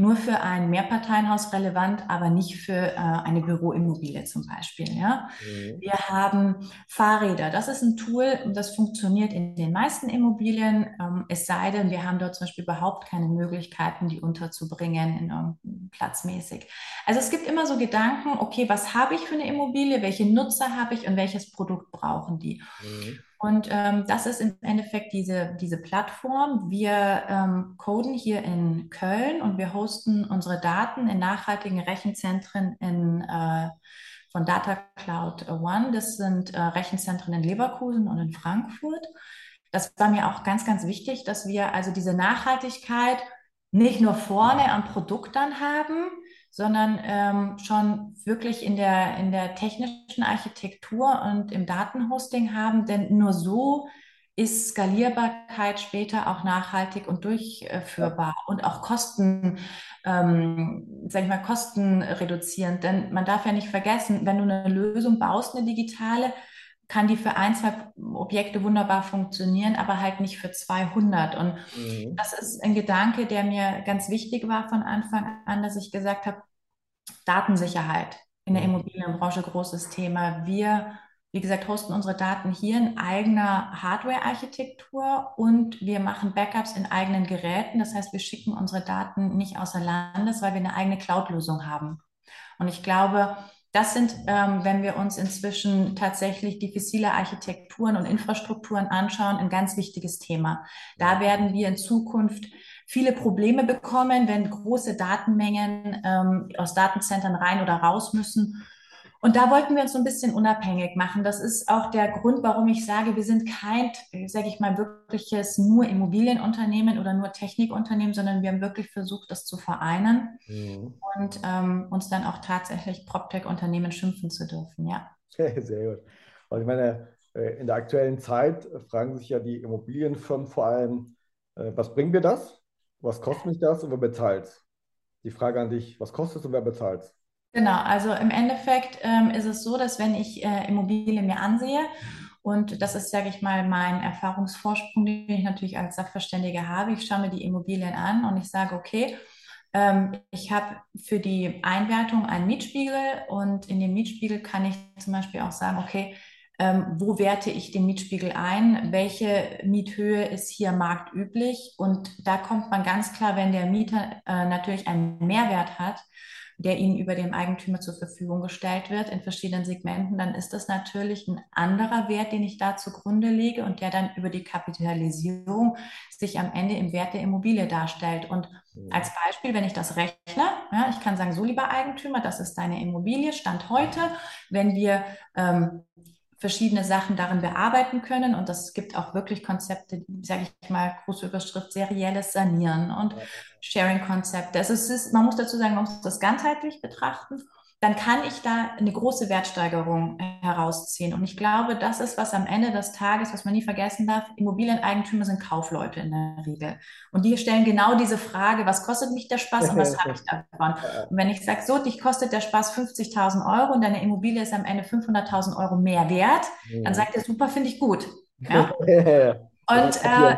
nur 0.00 0.16
für 0.16 0.40
ein 0.40 0.70
Mehrparteienhaus 0.70 1.52
relevant, 1.52 2.02
aber 2.08 2.30
nicht 2.30 2.56
für 2.56 2.72
äh, 2.72 2.96
eine 2.96 3.40
Büroimmobilie 3.40 4.24
zum 4.24 4.46
Beispiel. 4.46 4.88
Ja? 4.96 5.28
Mhm. 5.40 5.80
Wir 5.80 5.92
haben 5.92 6.56
Fahrräder. 6.88 7.50
Das 7.50 7.68
ist 7.68 7.82
ein 7.82 7.96
Tool, 7.96 8.38
das 8.52 8.74
funktioniert 8.74 9.32
in 9.32 9.54
den 9.54 9.72
meisten 9.72 10.08
Immobilien, 10.08 10.86
ähm, 11.00 11.26
es 11.28 11.46
sei 11.46 11.70
denn, 11.70 11.90
wir 11.90 12.04
haben 12.04 12.18
dort 12.18 12.34
zum 12.34 12.46
Beispiel 12.46 12.64
überhaupt 12.64 13.08
keine 13.08 13.28
Möglichkeiten, 13.28 14.08
die 14.08 14.20
unterzubringen 14.20 15.18
in 15.18 15.32
um, 15.32 15.90
platzmäßig. 15.90 16.66
Also 17.06 17.20
es 17.20 17.30
gibt 17.30 17.46
immer 17.46 17.66
so 17.66 17.78
Gedanken, 17.78 18.38
okay, 18.38 18.68
was 18.68 18.94
habe 18.94 19.14
ich 19.14 19.20
für 19.20 19.34
eine 19.34 19.46
Immobilie, 19.46 20.02
welche 20.02 20.26
Nutzer 20.26 20.76
habe 20.76 20.94
ich 20.94 21.06
und 21.06 21.16
welches 21.16 21.50
Produkt 21.50 21.90
brauchen 21.90 22.38
die? 22.38 22.62
Mhm. 22.82 23.18
Und 23.42 23.68
ähm, 23.70 24.04
das 24.06 24.26
ist 24.26 24.42
im 24.42 24.58
Endeffekt 24.60 25.14
diese, 25.14 25.56
diese 25.58 25.78
Plattform. 25.78 26.70
Wir 26.70 27.22
ähm, 27.26 27.74
coden 27.78 28.12
hier 28.12 28.42
in 28.42 28.90
Köln 28.90 29.40
und 29.40 29.56
wir 29.56 29.72
hosten 29.72 30.26
unsere 30.26 30.60
Daten 30.60 31.08
in 31.08 31.18
nachhaltigen 31.18 31.80
Rechenzentren 31.80 32.76
in, 32.80 33.22
äh, 33.22 33.70
von 34.30 34.44
Data 34.44 34.76
Cloud 34.94 35.48
One. 35.48 35.90
Das 35.90 36.18
sind 36.18 36.52
äh, 36.52 36.60
Rechenzentren 36.60 37.32
in 37.32 37.42
Leverkusen 37.42 38.08
und 38.08 38.18
in 38.18 38.30
Frankfurt. 38.30 39.06
Das 39.72 39.94
war 39.96 40.10
mir 40.10 40.28
auch 40.28 40.44
ganz, 40.44 40.66
ganz 40.66 40.84
wichtig, 40.84 41.24
dass 41.24 41.46
wir 41.46 41.72
also 41.72 41.92
diese 41.92 42.12
Nachhaltigkeit 42.12 43.22
nicht 43.70 44.02
nur 44.02 44.12
vorne 44.12 44.70
am 44.70 44.84
Produkt 44.84 45.34
dann 45.34 45.60
haben, 45.60 46.10
sondern 46.50 47.00
ähm, 47.02 47.58
schon 47.58 48.14
wirklich 48.24 48.64
in 48.64 48.76
der, 48.76 49.16
in 49.18 49.30
der 49.32 49.54
technischen 49.54 50.22
Architektur 50.22 51.22
und 51.22 51.52
im 51.52 51.66
Datenhosting 51.66 52.54
haben, 52.54 52.86
denn 52.86 53.16
nur 53.16 53.32
so 53.32 53.88
ist 54.36 54.70
Skalierbarkeit 54.70 55.80
später 55.80 56.26
auch 56.28 56.44
nachhaltig 56.44 57.06
und 57.06 57.24
durchführbar 57.24 58.34
und 58.46 58.64
auch 58.64 58.80
Kosten, 58.80 59.58
ähm, 60.04 60.86
sag 61.08 61.24
ich 61.24 61.28
mal, 61.28 61.42
kostenreduzierend. 61.42 62.82
Denn 62.82 63.12
man 63.12 63.26
darf 63.26 63.44
ja 63.44 63.52
nicht 63.52 63.68
vergessen, 63.68 64.24
wenn 64.24 64.38
du 64.38 64.44
eine 64.44 64.68
Lösung 64.68 65.18
baust, 65.18 65.54
eine 65.54 65.66
digitale, 65.66 66.32
kann 66.90 67.06
die 67.06 67.16
für 67.16 67.36
ein, 67.36 67.54
zwei 67.54 67.72
Objekte 68.14 68.64
wunderbar 68.64 69.04
funktionieren, 69.04 69.76
aber 69.76 70.00
halt 70.00 70.18
nicht 70.18 70.38
für 70.38 70.50
200. 70.50 71.36
Und 71.36 71.54
mhm. 71.76 72.16
das 72.16 72.32
ist 72.32 72.62
ein 72.64 72.74
Gedanke, 72.74 73.26
der 73.26 73.44
mir 73.44 73.82
ganz 73.86 74.10
wichtig 74.10 74.48
war 74.48 74.68
von 74.68 74.82
Anfang 74.82 75.38
an, 75.46 75.62
dass 75.62 75.76
ich 75.76 75.92
gesagt 75.92 76.26
habe, 76.26 76.42
Datensicherheit 77.24 78.18
in 78.44 78.54
der 78.54 78.64
mhm. 78.64 78.74
Immobilienbranche 78.74 79.42
großes 79.42 79.90
Thema. 79.90 80.44
Wir 80.46 80.98
wie 81.32 81.40
gesagt, 81.40 81.68
hosten 81.68 81.92
unsere 81.92 82.16
Daten 82.16 82.50
hier 82.50 82.76
in 82.76 82.98
eigener 82.98 83.70
Hardware-Architektur 83.82 85.34
und 85.36 85.80
wir 85.80 86.00
machen 86.00 86.34
Backups 86.34 86.76
in 86.76 86.86
eigenen 86.86 87.24
Geräten. 87.24 87.78
Das 87.78 87.94
heißt, 87.94 88.12
wir 88.12 88.18
schicken 88.18 88.52
unsere 88.52 88.84
Daten 88.84 89.36
nicht 89.36 89.56
außer 89.56 89.78
Landes, 89.78 90.42
weil 90.42 90.54
wir 90.54 90.60
eine 90.60 90.74
eigene 90.74 90.98
Cloud-Lösung 90.98 91.68
haben. 91.68 92.00
Und 92.58 92.66
ich 92.66 92.82
glaube, 92.82 93.36
das 93.72 93.94
sind, 93.94 94.14
ähm, 94.26 94.64
wenn 94.64 94.82
wir 94.82 94.96
uns 94.96 95.16
inzwischen 95.16 95.94
tatsächlich 95.94 96.58
diffizile 96.58 97.12
Architekturen 97.12 97.96
und 97.96 98.04
Infrastrukturen 98.04 98.88
anschauen, 98.88 99.36
ein 99.36 99.48
ganz 99.48 99.76
wichtiges 99.76 100.18
Thema. 100.18 100.64
Da 100.98 101.20
werden 101.20 101.52
wir 101.52 101.68
in 101.68 101.76
Zukunft 101.76 102.46
viele 102.86 103.12
Probleme 103.12 103.64
bekommen, 103.64 104.26
wenn 104.26 104.50
große 104.50 104.96
Datenmengen 104.96 106.02
ähm, 106.04 106.48
aus 106.58 106.74
Datenzentren 106.74 107.36
rein 107.36 107.62
oder 107.62 107.74
raus 107.74 108.12
müssen 108.12 108.66
und 109.22 109.36
da 109.36 109.50
wollten 109.50 109.76
wir 109.76 109.82
uns 109.82 109.92
so 109.92 109.98
ein 109.98 110.04
bisschen 110.04 110.32
unabhängig 110.34 110.96
machen. 110.96 111.22
Das 111.22 111.40
ist 111.40 111.68
auch 111.68 111.90
der 111.90 112.10
Grund, 112.10 112.42
warum 112.42 112.68
ich 112.68 112.86
sage, 112.86 113.16
wir 113.16 113.22
sind 113.22 113.46
kein, 113.46 113.92
sage 114.28 114.48
ich 114.48 114.60
mal, 114.60 114.78
wirkliches 114.78 115.58
nur 115.58 115.84
Immobilienunternehmen 115.84 116.98
oder 116.98 117.12
nur 117.12 117.30
Technikunternehmen, 117.32 118.14
sondern 118.14 118.42
wir 118.42 118.50
haben 118.50 118.62
wirklich 118.62 118.90
versucht, 118.90 119.30
das 119.30 119.44
zu 119.44 119.58
vereinen 119.58 120.38
mhm. 120.46 120.94
und 121.18 121.40
ähm, 121.44 121.88
uns 121.90 122.08
dann 122.08 122.24
auch 122.24 122.38
tatsächlich 122.38 123.04
PropTech-Unternehmen 123.04 123.92
schimpfen 123.92 124.30
zu 124.30 124.46
dürfen. 124.46 124.86
Ja. 124.86 125.10
Sehr, 125.30 125.60
gut. 125.60 126.02
Und 126.48 126.60
ich 126.60 126.66
meine, 126.66 127.08
äh, 127.34 127.60
in 127.60 127.66
der 127.66 127.76
aktuellen 127.76 128.18
Zeit 128.18 128.66
fragen 128.88 129.18
sich 129.18 129.28
ja 129.28 129.38
die 129.38 129.56
Immobilienfirmen 129.56 130.46
vor 130.46 130.66
allem, 130.66 131.16
äh, 131.56 131.72
was 131.74 131.94
bringt 131.94 132.12
mir 132.12 132.22
das? 132.22 132.60
Was 133.00 133.20
kostet 133.20 133.46
mich 133.46 133.58
das 133.58 133.84
und 133.84 133.90
wer 133.90 133.98
bezahlt 133.98 134.64
Die 135.24 135.30
Frage 135.30 135.60
an 135.60 135.70
dich, 135.70 136.00
was 136.00 136.12
kostet 136.12 136.40
es 136.40 136.46
und 136.46 136.52
wer 136.52 136.60
bezahlt 136.62 137.02
es? 137.02 137.19
Genau, 137.52 137.78
also 137.82 138.12
im 138.12 138.30
Endeffekt 138.30 138.98
ähm, 139.02 139.30
ist 139.30 139.44
es 139.44 139.64
so, 139.64 139.76
dass 139.76 139.98
wenn 139.98 140.14
ich 140.14 140.44
äh, 140.44 140.68
Immobilien 140.68 141.26
mir 141.26 141.40
ansehe, 141.40 141.80
und 142.42 142.80
das 142.80 142.94
ist, 142.94 143.10
sage 143.10 143.28
ich 143.28 143.42
mal, 143.42 143.68
mein 143.68 144.02
Erfahrungsvorsprung, 144.02 145.04
den 145.04 145.28
ich 145.28 145.44
natürlich 145.44 145.76
als 145.76 145.96
Sachverständige 145.96 146.68
habe, 146.68 146.92
ich 146.92 147.06
schaue 147.06 147.20
mir 147.20 147.30
die 147.30 147.42
Immobilien 147.44 147.92
an 147.92 148.24
und 148.24 148.38
ich 148.38 148.48
sage, 148.48 148.74
okay, 148.74 149.16
ähm, 149.74 150.12
ich 150.30 150.50
habe 150.50 150.76
für 150.96 151.20
die 151.20 151.60
Einwertung 151.62 152.24
einen 152.26 152.46
Mietspiegel 152.46 152.94
und 153.28 153.68
in 153.68 153.80
dem 153.80 153.92
Mietspiegel 153.94 154.40
kann 154.40 154.64
ich 154.64 154.76
zum 154.98 155.12
Beispiel 155.12 155.40
auch 155.40 155.52
sagen, 155.52 155.78
okay, 155.78 156.14
ähm, 156.58 156.96
wo 156.98 157.18
werte 157.18 157.50
ich 157.50 157.72
den 157.72 157.86
Mietspiegel 157.86 158.32
ein? 158.32 158.92
Welche 158.92 159.60
Miethöhe 159.64 160.24
ist 160.26 160.50
hier 160.50 160.72
marktüblich? 160.72 161.74
Und 161.78 162.26
da 162.26 162.36
kommt 162.36 162.70
man 162.70 162.84
ganz 162.84 163.12
klar, 163.12 163.36
wenn 163.36 163.52
der 163.52 163.66
Mieter 163.66 164.22
äh, 164.26 164.44
natürlich 164.46 164.86
einen 164.86 165.18
Mehrwert 165.26 165.78
hat, 165.78 166.00
der 166.62 166.76
ihnen 166.76 166.98
über 166.98 167.14
dem 167.14 167.32
Eigentümer 167.32 167.80
zur 167.80 167.94
Verfügung 167.94 168.42
gestellt 168.42 168.90
wird 168.90 169.08
in 169.08 169.22
verschiedenen 169.22 169.64
Segmenten, 169.64 170.18
dann 170.18 170.34
ist 170.34 170.52
das 170.52 170.68
natürlich 170.68 171.26
ein 171.26 171.40
anderer 171.52 172.10
Wert, 172.10 172.32
den 172.32 172.42
ich 172.42 172.58
da 172.58 172.76
zugrunde 172.76 173.30
lege 173.30 173.64
und 173.64 173.80
der 173.80 173.90
dann 173.90 174.10
über 174.16 174.28
die 174.28 174.44
Kapitalisierung 174.44 175.78
sich 176.10 176.38
am 176.38 176.52
Ende 176.52 176.76
im 176.76 176.92
Wert 176.92 177.14
der 177.14 177.22
Immobilie 177.22 177.66
darstellt. 177.66 178.28
Und 178.28 178.50
als 178.90 179.10
Beispiel, 179.24 179.54
wenn 179.54 179.64
ich 179.64 179.72
das 179.72 179.96
rechne, 179.96 180.44
ja, 180.70 180.88
ich 180.90 181.00
kann 181.00 181.16
sagen, 181.16 181.32
so 181.32 181.44
lieber 181.44 181.70
Eigentümer, 181.70 182.20
das 182.20 182.40
ist 182.40 182.54
deine 182.54 182.82
Immobilie, 182.82 183.32
Stand 183.32 183.70
heute, 183.70 184.00
wenn 184.50 184.74
wir 184.74 185.02
ähm, 185.36 185.84
verschiedene 186.40 186.84
Sachen 186.84 187.16
darin 187.16 187.42
bearbeiten 187.42 188.02
können. 188.02 188.34
Und 188.34 188.48
das 188.48 188.72
gibt 188.72 188.96
auch 188.96 189.14
wirklich 189.14 189.44
Konzepte, 189.44 190.04
sage 190.22 190.46
ich 190.62 190.70
mal, 190.70 190.96
große 191.04 191.26
Überschrift, 191.26 191.72
serielles 191.72 192.32
Sanieren 192.32 192.90
und 192.90 193.14
Sharing-Konzepte. 193.60 194.58
Also 194.58 194.72
es 194.74 194.90
ist, 194.90 195.12
man 195.12 195.24
muss 195.24 195.36
dazu 195.36 195.56
sagen, 195.56 195.74
man 195.74 195.84
muss 195.84 196.00
das 196.00 196.20
ganzheitlich 196.20 196.80
betrachten 196.80 197.42
dann 197.80 197.96
kann 197.96 198.24
ich 198.28 198.42
da 198.42 198.72
eine 198.78 198.92
große 198.92 199.30
Wertsteigerung 199.30 200.18
äh, 200.20 200.44
herausziehen. 200.44 201.14
Und 201.14 201.24
ich 201.24 201.34
glaube, 201.34 201.76
das 201.76 202.00
ist, 202.00 202.18
was 202.18 202.34
am 202.34 202.46
Ende 202.46 202.72
des 202.72 202.92
Tages, 202.92 203.32
was 203.32 203.46
man 203.46 203.54
nie 203.54 203.62
vergessen 203.62 204.06
darf, 204.06 204.24
Immobilieneigentümer 204.36 205.24
sind 205.24 205.40
Kaufleute 205.40 206.00
in 206.00 206.10
der 206.10 206.44
Regel. 206.46 206.78
Und 207.10 207.24
die 207.24 207.38
stellen 207.38 207.64
genau 207.64 207.96
diese 207.96 208.18
Frage, 208.18 208.66
was 208.66 208.84
kostet 208.84 209.12
mich 209.12 209.28
der 209.28 209.38
Spaß 209.38 209.70
und 209.70 209.78
was 209.78 209.98
habe 209.98 210.12
ich 210.12 210.20
davon? 210.26 210.74
Und 211.08 211.16
wenn 211.16 211.30
ich 211.30 211.42
sage, 211.42 211.62
so, 211.66 211.82
dich 211.82 212.00
kostet 212.00 212.32
der 212.32 212.42
Spaß 212.42 212.76
50.000 212.76 213.46
Euro 213.46 213.72
und 213.72 213.82
deine 213.82 214.02
Immobilie 214.02 214.42
ist 214.42 214.52
am 214.52 214.66
Ende 214.66 214.84
500.000 214.84 215.56
Euro 215.56 215.76
mehr 215.76 216.10
wert, 216.10 216.46
dann 216.84 216.92
sagt 216.92 217.16
er, 217.16 217.22
super, 217.22 217.48
finde 217.48 217.70
ich 217.70 217.78
gut. 217.78 218.06
Ja? 218.42 218.70
Und, 219.70 220.00
äh, 220.04 220.36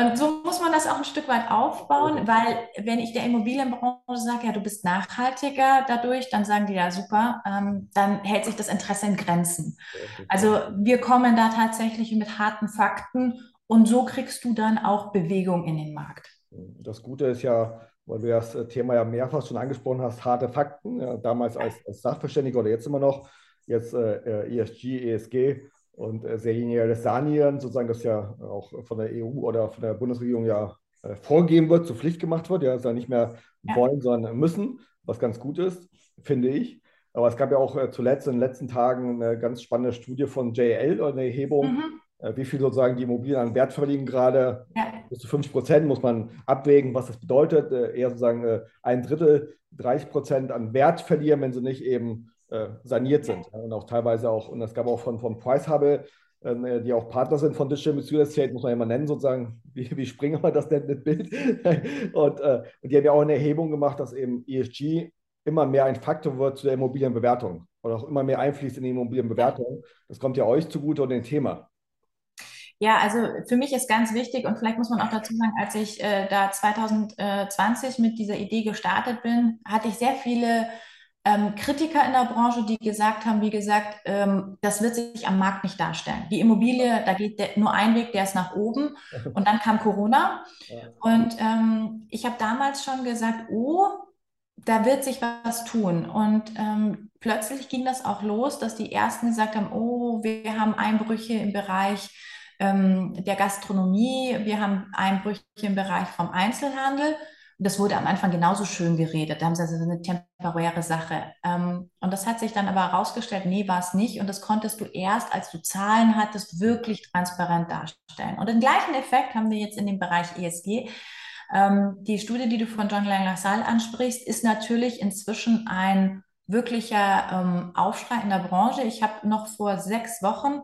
und 0.00 0.18
so 0.18 0.42
muss 0.44 0.60
man 0.60 0.72
das 0.72 0.86
auch 0.86 0.96
ein 0.96 1.04
Stück 1.04 1.28
weit 1.28 1.50
aufbauen, 1.50 2.26
weil 2.26 2.68
wenn 2.84 2.98
ich 2.98 3.12
der 3.12 3.24
Immobilienbranche 3.26 4.00
sage, 4.16 4.46
ja, 4.46 4.52
du 4.52 4.60
bist 4.60 4.84
nachhaltiger 4.84 5.84
dadurch, 5.86 6.30
dann 6.30 6.44
sagen 6.44 6.66
die 6.66 6.74
ja 6.74 6.90
super, 6.90 7.42
ähm, 7.46 7.90
dann 7.94 8.20
hält 8.24 8.46
sich 8.46 8.56
das 8.56 8.68
Interesse 8.68 9.06
in 9.06 9.16
Grenzen. 9.16 9.76
Also 10.28 10.60
wir 10.76 10.98
kommen 11.00 11.36
da 11.36 11.50
tatsächlich 11.50 12.12
mit 12.12 12.38
harten 12.38 12.68
Fakten 12.68 13.40
und 13.66 13.86
so 13.86 14.04
kriegst 14.04 14.44
du 14.44 14.54
dann 14.54 14.78
auch 14.78 15.12
Bewegung 15.12 15.64
in 15.64 15.76
den 15.76 15.94
Markt. 15.94 16.28
Das 16.50 17.02
Gute 17.02 17.26
ist 17.26 17.42
ja, 17.42 17.80
weil 18.06 18.20
du 18.20 18.28
das 18.28 18.56
Thema 18.68 18.94
ja 18.94 19.04
mehrfach 19.04 19.44
schon 19.46 19.56
angesprochen 19.56 20.02
hast, 20.02 20.24
harte 20.24 20.48
Fakten, 20.48 21.00
ja, 21.00 21.16
damals 21.16 21.56
als, 21.56 21.74
als 21.86 22.02
Sachverständiger 22.02 22.60
oder 22.60 22.70
jetzt 22.70 22.86
immer 22.86 22.98
noch, 22.98 23.28
jetzt 23.66 23.94
äh, 23.94 24.46
ESG, 24.58 25.12
ESG 25.12 25.62
und 25.92 26.24
äh, 26.24 26.38
serielles 26.38 27.02
Sanieren, 27.02 27.60
sozusagen, 27.60 27.88
das 27.88 28.02
ja 28.02 28.34
auch 28.40 28.72
von 28.84 28.98
der 28.98 29.10
EU 29.12 29.40
oder 29.40 29.68
von 29.68 29.82
der 29.82 29.94
Bundesregierung 29.94 30.46
ja 30.46 30.76
äh, 31.02 31.14
vorgegeben 31.16 31.68
wird, 31.68 31.86
zur 31.86 31.96
Pflicht 31.96 32.20
gemacht 32.20 32.48
wird, 32.50 32.62
ja, 32.62 32.72
also 32.72 32.92
nicht 32.92 33.08
mehr 33.08 33.34
ja. 33.62 33.76
wollen, 33.76 34.00
sondern 34.00 34.36
müssen, 34.36 34.80
was 35.04 35.18
ganz 35.18 35.38
gut 35.38 35.58
ist, 35.58 35.88
finde 36.22 36.48
ich. 36.48 36.80
Aber 37.12 37.28
es 37.28 37.36
gab 37.36 37.50
ja 37.50 37.58
auch 37.58 37.76
äh, 37.76 37.90
zuletzt 37.90 38.26
in 38.26 38.34
den 38.34 38.40
letzten 38.40 38.68
Tagen 38.68 39.22
eine 39.22 39.38
ganz 39.38 39.62
spannende 39.62 39.92
Studie 39.92 40.26
von 40.26 40.54
JL, 40.54 41.02
eine 41.02 41.24
Erhebung, 41.24 41.74
mhm. 41.74 42.00
äh, 42.18 42.36
wie 42.36 42.44
viel 42.44 42.58
sozusagen 42.58 42.96
die 42.96 43.02
Immobilien 43.02 43.40
an 43.40 43.54
Wert 43.54 43.72
verlieren 43.72 44.06
gerade. 44.06 44.66
Ja. 44.74 44.84
Bis 45.10 45.18
zu 45.18 45.28
50 45.28 45.52
Prozent 45.52 45.86
muss 45.86 46.02
man 46.02 46.30
abwägen, 46.46 46.94
was 46.94 47.06
das 47.06 47.18
bedeutet. 47.18 47.70
Äh, 47.70 47.98
eher 47.98 48.08
sozusagen 48.08 48.44
äh, 48.44 48.60
ein 48.82 49.02
Drittel, 49.02 49.56
30 49.72 50.08
Prozent 50.10 50.52
an 50.52 50.72
Wert 50.72 51.02
verlieren, 51.02 51.40
wenn 51.42 51.52
sie 51.52 51.60
nicht 51.60 51.82
eben 51.82 52.30
äh, 52.52 52.68
saniert 52.84 53.24
sind. 53.24 53.46
Ja, 53.52 53.58
und 53.58 53.72
auch 53.72 53.84
teilweise 53.84 54.30
auch, 54.30 54.48
und 54.48 54.60
es 54.60 54.74
gab 54.74 54.86
auch 54.86 55.00
von, 55.00 55.18
von 55.18 55.38
Price 55.38 55.68
Hubble, 55.68 56.04
ähm, 56.44 56.64
äh, 56.64 56.82
die 56.82 56.92
auch 56.92 57.08
Partner 57.08 57.38
sind 57.38 57.56
von 57.56 57.68
Digital 57.68 57.98
Real 57.98 58.22
Estate, 58.22 58.52
muss 58.52 58.62
man 58.62 58.70
ja 58.70 58.76
mal 58.76 58.84
nennen, 58.84 59.06
sozusagen, 59.06 59.60
wie, 59.72 59.96
wie 59.96 60.06
Springer 60.06 60.38
das 60.50 60.68
nennt 60.70 60.86
mit 60.86 61.02
Bild. 61.02 61.32
und, 62.12 62.40
äh, 62.40 62.62
und 62.82 62.92
die 62.92 62.96
haben 62.96 63.04
ja 63.04 63.12
auch 63.12 63.22
eine 63.22 63.34
Erhebung 63.34 63.70
gemacht, 63.70 63.98
dass 64.00 64.12
eben 64.12 64.44
ESG 64.46 65.10
immer 65.44 65.66
mehr 65.66 65.86
ein 65.86 65.96
Faktor 65.96 66.38
wird 66.38 66.58
zu 66.58 66.66
der 66.66 66.74
Immobilienbewertung 66.74 67.66
oder 67.82 67.96
auch 67.96 68.04
immer 68.04 68.22
mehr 68.22 68.38
einfließt 68.38 68.76
in 68.76 68.84
die 68.84 68.90
Immobilienbewertung. 68.90 69.82
Das 70.08 70.20
kommt 70.20 70.36
ja 70.36 70.44
euch 70.44 70.68
zugute 70.68 71.02
und 71.02 71.08
dem 71.08 71.22
Thema. 71.22 71.68
Ja, 72.78 72.98
also 72.98 73.18
für 73.48 73.56
mich 73.56 73.72
ist 73.72 73.88
ganz 73.88 74.12
wichtig 74.12 74.44
und 74.44 74.58
vielleicht 74.58 74.76
muss 74.76 74.90
man 74.90 75.00
auch 75.00 75.10
dazu 75.10 75.34
sagen, 75.34 75.52
als 75.60 75.74
ich 75.74 76.02
äh, 76.02 76.26
da 76.28 76.50
2020 76.50 77.98
mit 77.98 78.18
dieser 78.18 78.36
Idee 78.36 78.62
gestartet 78.62 79.22
bin, 79.22 79.60
hatte 79.64 79.88
ich 79.88 79.94
sehr 79.94 80.14
viele 80.14 80.66
ähm, 81.24 81.54
Kritiker 81.54 82.04
in 82.04 82.12
der 82.12 82.24
Branche, 82.24 82.64
die 82.66 82.78
gesagt 82.78 83.26
haben, 83.26 83.40
wie 83.40 83.50
gesagt, 83.50 84.00
ähm, 84.06 84.58
das 84.60 84.82
wird 84.82 84.96
sich 84.96 85.26
am 85.26 85.38
Markt 85.38 85.62
nicht 85.62 85.78
darstellen. 85.78 86.26
Die 86.30 86.40
Immobilie, 86.40 87.02
da 87.04 87.14
geht 87.14 87.38
der, 87.38 87.50
nur 87.56 87.72
ein 87.72 87.94
Weg, 87.94 88.12
der 88.12 88.24
ist 88.24 88.34
nach 88.34 88.56
oben. 88.56 88.96
Und 89.34 89.46
dann 89.46 89.60
kam 89.60 89.78
Corona. 89.78 90.44
Und 91.00 91.36
ähm, 91.38 92.06
ich 92.10 92.24
habe 92.24 92.36
damals 92.38 92.84
schon 92.84 93.04
gesagt, 93.04 93.50
oh, 93.50 93.86
da 94.56 94.84
wird 94.84 95.04
sich 95.04 95.20
was 95.22 95.64
tun. 95.64 96.08
Und 96.08 96.52
ähm, 96.56 97.10
plötzlich 97.20 97.68
ging 97.68 97.84
das 97.84 98.04
auch 98.04 98.22
los, 98.22 98.58
dass 98.58 98.74
die 98.74 98.92
Ersten 98.92 99.28
gesagt 99.28 99.54
haben, 99.54 99.72
oh, 99.72 100.22
wir 100.22 100.58
haben 100.58 100.74
Einbrüche 100.74 101.34
im 101.34 101.52
Bereich 101.52 102.10
ähm, 102.58 103.14
der 103.24 103.36
Gastronomie, 103.36 104.38
wir 104.42 104.60
haben 104.60 104.86
Einbrüche 104.92 105.42
im 105.62 105.74
Bereich 105.74 106.08
vom 106.08 106.30
Einzelhandel 106.30 107.16
das 107.62 107.78
wurde 107.78 107.96
am 107.96 108.06
Anfang 108.06 108.30
genauso 108.30 108.64
schön 108.64 108.96
geredet. 108.96 109.40
Da 109.40 109.46
haben 109.46 109.54
sie 109.54 109.62
also 109.62 109.76
eine 109.76 110.02
temporäre 110.02 110.82
Sache. 110.82 111.32
Ähm, 111.44 111.90
und 112.00 112.12
das 112.12 112.26
hat 112.26 112.40
sich 112.40 112.52
dann 112.52 112.68
aber 112.68 112.92
herausgestellt, 112.92 113.46
nee, 113.46 113.68
war 113.68 113.78
es 113.78 113.94
nicht. 113.94 114.20
Und 114.20 114.26
das 114.26 114.40
konntest 114.40 114.80
du 114.80 114.84
erst, 114.84 115.32
als 115.32 115.50
du 115.50 115.62
Zahlen 115.62 116.16
hattest, 116.16 116.60
wirklich 116.60 117.10
transparent 117.10 117.70
darstellen. 117.70 118.38
Und 118.38 118.48
den 118.48 118.60
gleichen 118.60 118.94
Effekt 118.94 119.34
haben 119.34 119.50
wir 119.50 119.58
jetzt 119.58 119.78
in 119.78 119.86
dem 119.86 119.98
Bereich 119.98 120.36
ESG. 120.38 120.88
Ähm, 121.52 121.96
die 122.00 122.18
Studie, 122.18 122.48
die 122.48 122.58
du 122.58 122.66
von 122.66 122.88
John 122.88 123.04
Lang 123.04 123.24
LaSalle 123.24 123.64
ansprichst, 123.64 124.26
ist 124.26 124.44
natürlich 124.44 125.00
inzwischen 125.00 125.66
ein 125.68 126.24
wirklicher 126.46 127.28
ähm, 127.32 127.72
Aufschrei 127.74 128.16
in 128.22 128.30
der 128.30 128.40
Branche. 128.40 128.82
Ich 128.82 129.02
habe 129.02 129.26
noch 129.28 129.46
vor 129.46 129.78
sechs 129.78 130.22
Wochen 130.22 130.62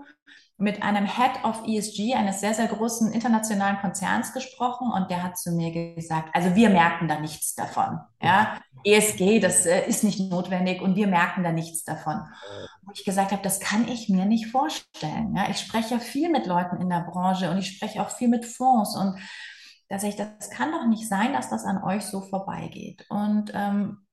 mit 0.60 0.82
einem 0.82 1.06
Head 1.06 1.44
of 1.44 1.62
ESG 1.66 2.14
eines 2.14 2.40
sehr, 2.40 2.52
sehr 2.52 2.66
großen 2.66 3.12
internationalen 3.12 3.78
Konzerns 3.78 4.32
gesprochen 4.32 4.90
und 4.92 5.08
der 5.08 5.22
hat 5.22 5.38
zu 5.38 5.52
mir 5.52 5.94
gesagt, 5.94 6.34
also 6.34 6.56
wir 6.56 6.68
merken 6.68 7.06
da 7.06 7.20
nichts 7.20 7.54
davon. 7.54 8.00
Ja, 8.20 8.60
ESG, 8.84 9.38
das 9.38 9.66
äh, 9.66 9.86
ist 9.88 10.02
nicht 10.02 10.18
notwendig 10.18 10.82
und 10.82 10.96
wir 10.96 11.06
merken 11.06 11.44
da 11.44 11.52
nichts 11.52 11.84
davon. 11.84 12.22
Wo 12.82 12.90
ich 12.92 13.04
gesagt 13.04 13.30
habe, 13.30 13.42
das 13.42 13.60
kann 13.60 13.86
ich 13.86 14.08
mir 14.08 14.26
nicht 14.26 14.48
vorstellen. 14.48 15.36
Ja, 15.36 15.48
ich 15.48 15.60
spreche 15.60 15.94
ja 15.94 16.00
viel 16.00 16.28
mit 16.28 16.46
Leuten 16.46 16.80
in 16.80 16.90
der 16.90 17.06
Branche 17.08 17.52
und 17.52 17.58
ich 17.58 17.76
spreche 17.76 18.02
auch 18.02 18.10
viel 18.10 18.28
mit 18.28 18.44
Fonds 18.44 18.96
und 18.96 19.16
dass 19.88 20.02
ich, 20.02 20.16
das 20.16 20.50
kann 20.50 20.72
doch 20.72 20.86
nicht 20.86 21.08
sein, 21.08 21.32
dass 21.32 21.50
das 21.50 21.64
an 21.64 21.82
euch 21.84 22.02
so 22.02 22.20
vorbeigeht. 22.20 23.06
Und 23.08 23.52
ähm, 23.54 24.04